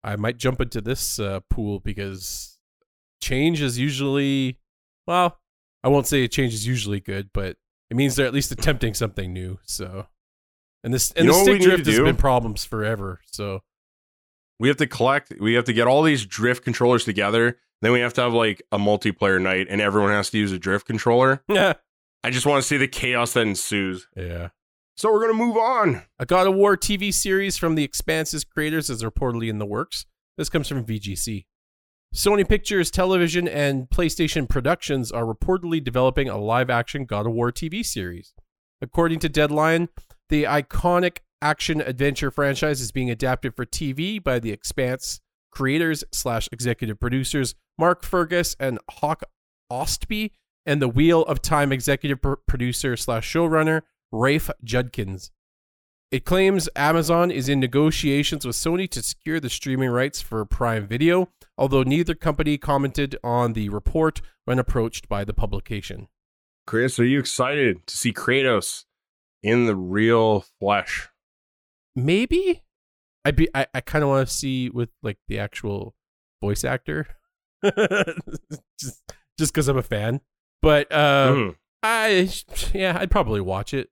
[0.05, 2.59] I might jump into this uh, pool because
[3.21, 4.59] change is usually
[5.07, 5.39] well,
[5.85, 7.57] I won't say change is usually good, but
[7.93, 9.59] it means they're at least attempting something new.
[9.65, 10.07] So,
[10.83, 13.21] and this and You the stick drift has been problems forever.
[13.27, 13.61] So,
[14.59, 18.01] we have to collect we have to get all these drift controllers together then we
[18.01, 21.43] have to have like a multiplayer night and everyone has to use a drift controller
[21.49, 21.73] yeah,
[22.25, 24.51] i just want to see the chaos that ensues yeah.
[24.97, 28.89] so we're gonna move on A God of War TV series from the Expanse's creators
[28.89, 30.07] is reportedly in the works.
[30.39, 31.47] This comes from VGC.
[32.15, 37.51] Sony Pictures Television and PlayStation Productions are reportedly developing a live action God of War
[37.51, 38.35] TV series.
[38.83, 39.89] According to Deadline,
[40.29, 46.51] the iconic action adventure franchise is being adapted for TV by the Expanse creators slash
[46.53, 49.23] executive producers Mark Fergus and Hawk
[49.71, 50.33] Ostby,
[50.67, 53.83] and the Wheel of Time executive producer slash showrunner
[54.13, 55.31] Rafe Judkins.
[56.13, 60.87] It claims Amazon is in negotiations with Sony to secure the streaming rights for Prime
[60.87, 66.09] Video, although neither company commented on the report when approached by the publication.
[66.67, 68.85] chris are you excited to see kratos
[69.43, 71.09] in the real flesh
[71.97, 72.63] maybe
[73.25, 75.95] I'd be I, I kind of want to see with like the actual
[76.43, 77.07] voice actor,
[77.65, 79.03] just
[79.39, 80.21] just because I'm a fan.
[80.61, 81.57] But uh, Mhm.
[81.85, 82.29] I
[82.75, 83.91] yeah, I'd probably watch it.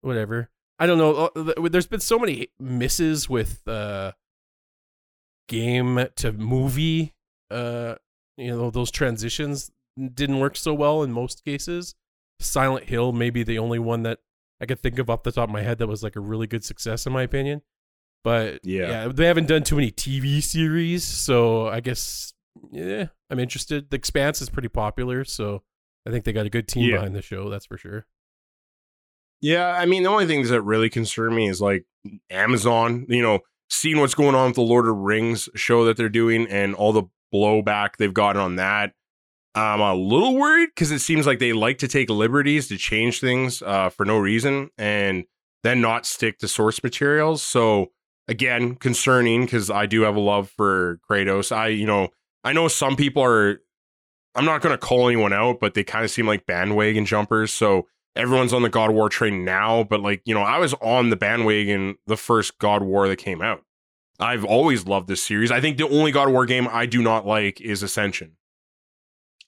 [0.00, 0.48] Whatever.
[0.78, 1.30] I don't know.
[1.36, 4.12] uh, There's been so many misses with uh
[5.48, 7.14] game to movie.
[7.50, 7.96] Uh,
[8.36, 9.70] you know those transitions
[10.14, 11.94] didn't work so well in most cases.
[12.40, 14.18] Silent Hill may be the only one that
[14.60, 16.46] I could think of off the top of my head that was like a really
[16.46, 17.62] good success in my opinion.
[18.24, 19.08] But Yeah.
[19.08, 22.32] they haven't done too many TV series, so I guess
[22.70, 23.90] yeah, I'm interested.
[23.90, 25.62] The Expanse is pretty popular, so
[26.06, 26.96] I think they got a good team Yeah.
[26.96, 27.48] behind the show.
[27.50, 28.06] That's for sure.
[29.42, 31.84] Yeah, I mean, the only things that really concern me is like
[32.30, 36.08] Amazon, you know, seeing what's going on with the Lord of Rings show that they're
[36.08, 38.92] doing and all the blowback they've gotten on that.
[39.54, 43.20] I'm a little worried because it seems like they like to take liberties to change
[43.20, 45.24] things uh, for no reason and
[45.62, 47.42] then not stick to source materials.
[47.42, 47.90] So,
[48.28, 51.54] again, concerning because I do have a love for Kratos.
[51.54, 52.08] I, you know,
[52.44, 53.60] I know some people are,
[54.34, 57.52] I'm not going to call anyone out, but they kind of seem like bandwagon jumpers.
[57.52, 61.10] So, everyone's on the God War train now, but like, you know, I was on
[61.10, 63.62] the bandwagon the first God War that came out.
[64.20, 65.50] I've always loved this series.
[65.50, 68.36] I think the only God War game I do not like is Ascension.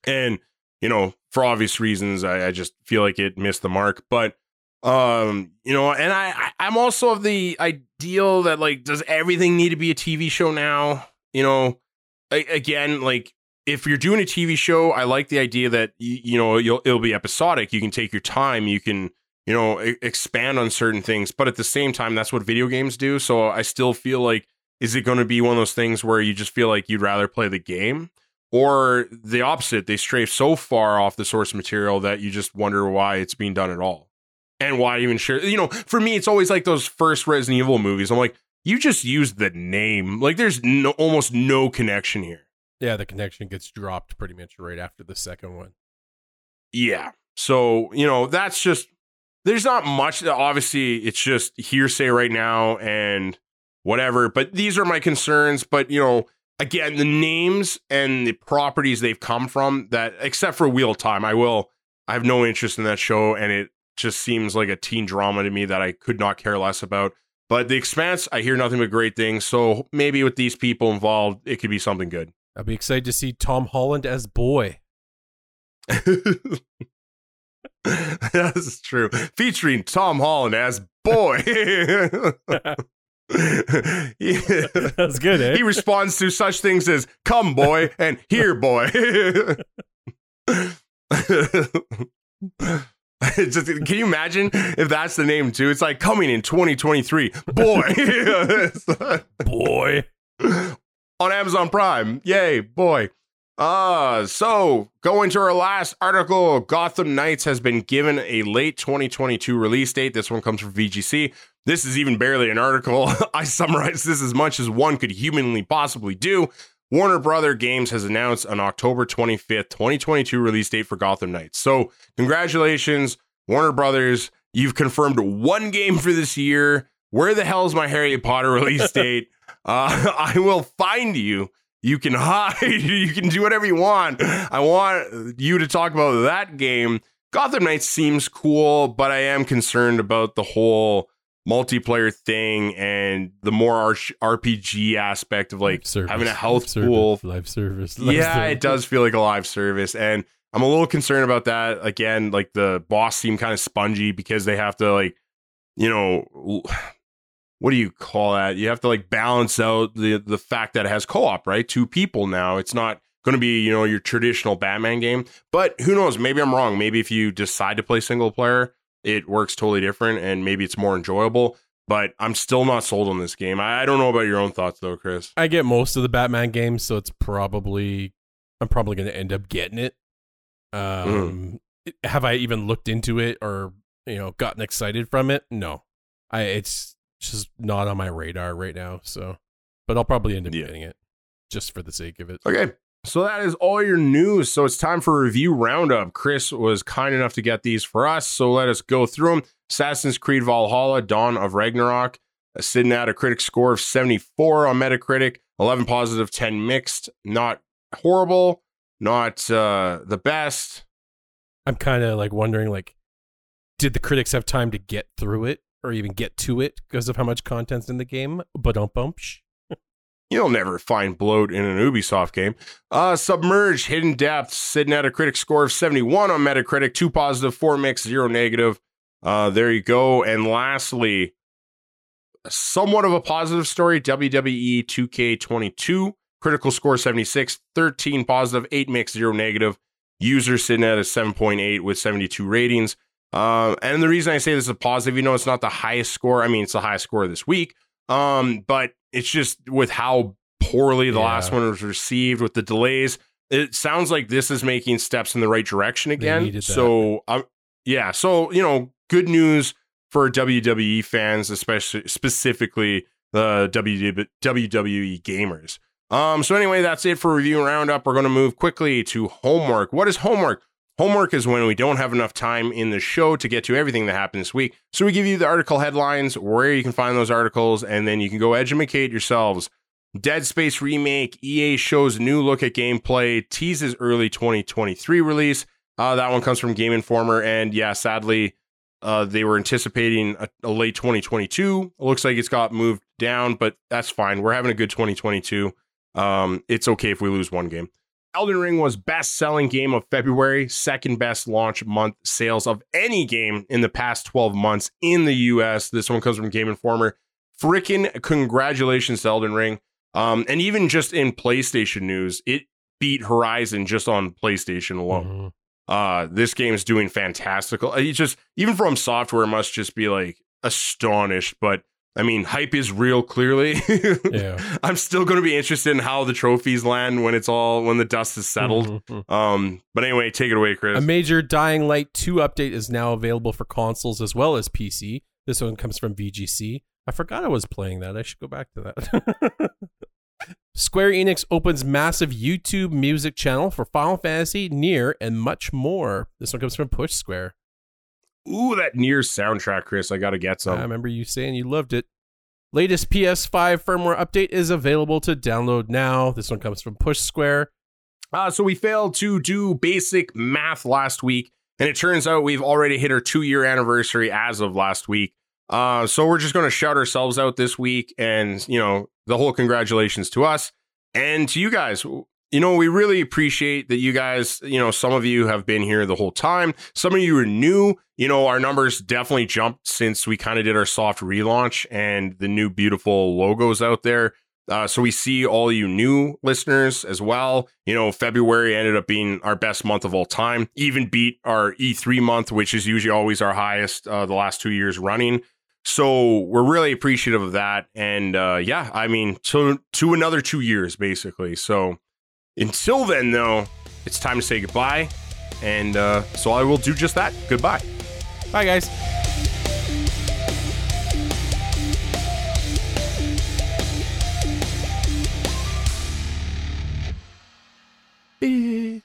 [0.06, 0.38] And,
[0.80, 4.04] you know, for obvious reasons, I, I just feel like it missed the mark.
[4.10, 4.36] But
[4.84, 9.56] um, you know, and I, I I'm also of the ideal that like, does everything
[9.56, 11.08] need to be a TV show now?
[11.32, 11.80] You know,
[12.30, 13.32] a- again, like
[13.66, 17.14] if you're doing a TV show, I like the idea that you know it'll be
[17.14, 17.72] episodic.
[17.72, 18.66] You can take your time.
[18.66, 19.10] You can
[19.46, 22.96] you know expand on certain things, but at the same time, that's what video games
[22.96, 23.18] do.
[23.18, 24.46] So I still feel like
[24.80, 27.00] is it going to be one of those things where you just feel like you'd
[27.00, 28.10] rather play the game,
[28.52, 29.86] or the opposite?
[29.86, 33.54] They stray so far off the source material that you just wonder why it's being
[33.54, 34.10] done at all,
[34.60, 35.44] and why even share.
[35.44, 38.10] You know, for me, it's always like those first Resident Evil movies.
[38.10, 38.34] I'm like,
[38.64, 40.20] you just use the name.
[40.20, 42.43] Like, there's no almost no connection here.
[42.84, 45.72] Yeah, the connection gets dropped pretty much right after the second one.
[46.70, 47.12] Yeah.
[47.34, 48.88] So, you know, that's just
[49.46, 53.38] there's not much that obviously it's just hearsay right now and
[53.84, 56.26] whatever, but these are my concerns, but you know,
[56.58, 61.32] again, the names and the properties they've come from that except for Wheel Time, I
[61.32, 61.70] will
[62.06, 65.42] I have no interest in that show and it just seems like a teen drama
[65.42, 67.14] to me that I could not care less about.
[67.48, 69.46] But The Expanse, I hear nothing but great things.
[69.46, 72.30] So maybe with these people involved, it could be something good.
[72.56, 74.78] I'll be excited to see Tom Holland as boy.
[77.84, 79.10] That's true.
[79.36, 81.42] Featuring Tom Holland as boy.
[83.28, 85.56] That's good, eh?
[85.56, 88.88] he responds to such things as "come boy" and "here boy."
[93.36, 95.70] Just, can you imagine if that's the name too?
[95.70, 97.94] It's like coming in 2023, boy,
[99.44, 100.04] boy.
[101.20, 102.20] On Amazon Prime.
[102.24, 103.10] Yay, boy.
[103.56, 109.56] Uh, so going to our last article, Gotham Knights has been given a late 2022
[109.56, 110.12] release date.
[110.14, 111.32] This one comes from VGC.
[111.66, 113.10] This is even barely an article.
[113.34, 116.48] I summarized this as much as one could humanly possibly do.
[116.90, 121.58] Warner Brother Games has announced an October 25th, 2022 release date for Gotham Knights.
[121.58, 123.16] So, congratulations,
[123.48, 124.30] Warner Brothers.
[124.52, 126.88] You've confirmed one game for this year.
[127.10, 129.28] Where the hell is my Harry Potter release date?
[129.64, 131.50] Uh, I will find you.
[131.82, 132.60] You can hide.
[132.62, 134.22] You can do whatever you want.
[134.22, 137.00] I want you to talk about that game.
[137.32, 141.10] Gotham Knights seems cool, but I am concerned about the whole
[141.48, 143.94] multiplayer thing and the more R-
[144.38, 147.20] RPG aspect of like Service, having a health live service, pool.
[147.22, 147.98] live service.
[147.98, 148.52] live Yeah, service.
[148.52, 149.94] it does feel like a live service.
[149.94, 151.84] And I'm a little concerned about that.
[151.84, 155.16] Again, like the boss seem kind of spongy because they have to like,
[155.76, 156.62] you know,
[157.58, 158.56] what do you call that?
[158.56, 161.66] You have to like balance out the the fact that it has co-op, right?
[161.66, 162.56] Two people now.
[162.56, 165.24] It's not going to be, you know, your traditional Batman game.
[165.50, 166.18] But who knows?
[166.18, 166.78] Maybe I'm wrong.
[166.78, 170.76] Maybe if you decide to play single player, it works totally different and maybe it's
[170.76, 171.56] more enjoyable.
[171.86, 173.60] But I'm still not sold on this game.
[173.60, 175.32] I, I don't know about your own thoughts though, Chris.
[175.36, 178.14] I get most of the Batman games, so it's probably
[178.60, 179.94] I'm probably going to end up getting it.
[180.72, 181.60] Um,
[182.02, 183.74] have I even looked into it or
[184.06, 185.44] you know gotten excited from it?
[185.50, 185.84] No,
[186.30, 189.00] I it's just not on my radar right now.
[189.02, 189.36] So,
[189.86, 190.66] but I'll probably end up Yeah.
[190.66, 190.96] getting it
[191.50, 192.40] just for the sake of it.
[192.46, 192.72] Okay.
[193.06, 194.50] So that is all your news.
[194.50, 196.14] So it's time for a review roundup.
[196.14, 198.26] Chris was kind enough to get these for us.
[198.26, 199.42] So let us go through them.
[199.70, 202.18] Assassin's Creed Valhalla, Dawn of Ragnarok,
[202.60, 207.10] sitting at a critic score of 74 on Metacritic, 11 positive, 10 mixed.
[207.26, 207.60] Not
[207.96, 208.62] horrible,
[209.00, 210.84] not uh, the best.
[211.66, 212.96] I'm kind of like wondering like,
[213.78, 217.08] did the critics have time to get through it, or even get to it because
[217.08, 218.42] of how much content's in the game.
[218.58, 219.18] But don't bump.
[220.30, 222.54] You'll never find bloat in an Ubisoft game.
[222.90, 227.54] Uh, Submerged Hidden Depths sitting at a critic score of 71 on Metacritic, two positive,
[227.54, 228.80] four mixed, zero negative.
[229.22, 230.24] Uh, there you go.
[230.24, 231.34] And lastly,
[232.48, 239.32] somewhat of a positive story WWE 2K22, critical score 76, 13 positive, 8 mixed, 0
[239.32, 239.78] negative.
[240.20, 242.96] User sitting at a 7.8 with 72 ratings.
[243.34, 245.68] Uh, and the reason I say this is a positive, you know, it's not the
[245.68, 246.44] highest score.
[246.44, 247.74] I mean, it's the highest score this week.
[248.08, 251.24] Um, but it's just with how poorly the yeah.
[251.24, 253.18] last one was received with the delays.
[253.50, 256.62] It sounds like this is making steps in the right direction again.
[256.62, 257.44] So, um,
[257.84, 258.12] yeah.
[258.12, 259.74] So, you know, good news
[260.10, 265.80] for WWE fans, especially specifically the WWE gamers.
[266.10, 268.06] Um, so anyway, that's it for review roundup.
[268.06, 269.92] We're going to move quickly to homework.
[269.92, 270.62] What is homework?
[270.96, 274.06] Homework is when we don't have enough time in the show to get to everything
[274.06, 274.76] that happened this week.
[274.92, 278.20] So we give you the article headlines, where you can find those articles, and then
[278.20, 279.68] you can go educate yourselves.
[280.18, 285.66] Dead Space remake, EA shows new look at gameplay, teases early 2023 release.
[285.98, 288.54] Uh, that one comes from Game Informer, and yeah, sadly,
[289.02, 291.92] uh, they were anticipating a, a, late 2022.
[291.98, 294.42] It looks like it's got moved down, but that's fine.
[294.42, 295.72] We're having a good 2022.
[296.14, 297.90] Um, it's okay if we lose one game.
[298.34, 303.24] Elden Ring was best selling game of February, second best launch month sales of any
[303.24, 305.90] game in the past 12 months in the US.
[305.90, 307.16] This one comes from Game Informer.
[307.60, 309.78] Freaking congratulations to Elden Ring.
[310.14, 312.62] Um, and even just in PlayStation news, it
[313.00, 315.26] beat Horizon just on PlayStation alone.
[315.26, 315.48] Mm-hmm.
[315.86, 317.92] Uh, this game is doing fantastical.
[317.94, 321.82] It's just even from software must just be like astonished, but
[322.16, 323.74] I mean, hype is real clearly.
[324.32, 324.56] yeah.
[324.82, 327.98] I'm still going to be interested in how the trophies land when it's all when
[327.98, 329.04] the dust is settled.
[329.06, 329.32] Mm-hmm.
[329.32, 330.96] Um, but anyway, take it away, Chris.
[330.96, 335.22] A major Dying Light 2 update is now available for consoles as well as PC.
[335.46, 336.82] This one comes from VGC.
[337.06, 338.16] I forgot I was playing that.
[338.16, 339.70] I should go back to that.
[340.74, 346.28] Square Enix opens massive YouTube music channel for Final Fantasy, NieR, and much more.
[346.40, 347.54] This one comes from Push Square.
[348.48, 350.12] Ooh, that NieR soundtrack, Chris.
[350.12, 350.78] I got to get some.
[350.78, 352.06] I remember you saying you loved it.
[352.72, 356.32] Latest PS5 firmware update is available to download now.
[356.32, 357.70] This one comes from Push Square.
[358.32, 362.62] Uh, so we failed to do basic math last week, and it turns out we've
[362.62, 365.34] already hit our two year anniversary as of last week.
[365.70, 369.38] Uh, so we're just going to shout ourselves out this week, and you know the
[369.38, 370.72] whole congratulations to us
[371.14, 372.04] and to you guys
[372.54, 375.82] you know, we really appreciate that you guys, you know, some of you have been
[375.82, 376.72] here the whole time.
[376.94, 377.96] Some of you are new.
[378.16, 382.38] You know, our numbers definitely jumped since we kind of did our soft relaunch and
[382.38, 384.34] the new beautiful logos out there.
[384.70, 387.68] Uh, so we see all you new listeners as well.
[387.86, 391.74] You know, February ended up being our best month of all time, even beat our
[391.74, 395.42] E3 month, which is usually always our highest uh, the last two years running.
[395.84, 397.88] So we're really appreciative of that.
[397.96, 401.56] And uh, yeah, I mean, to, to another two years, basically.
[401.56, 401.98] So
[402.56, 403.66] until then, though,
[404.06, 405.08] it's time to say goodbye.
[405.62, 407.32] And uh, so I will do just that.
[407.48, 407.80] Goodbye.
[408.52, 408.88] Bye, guys.
[418.40, 419.02] Beep.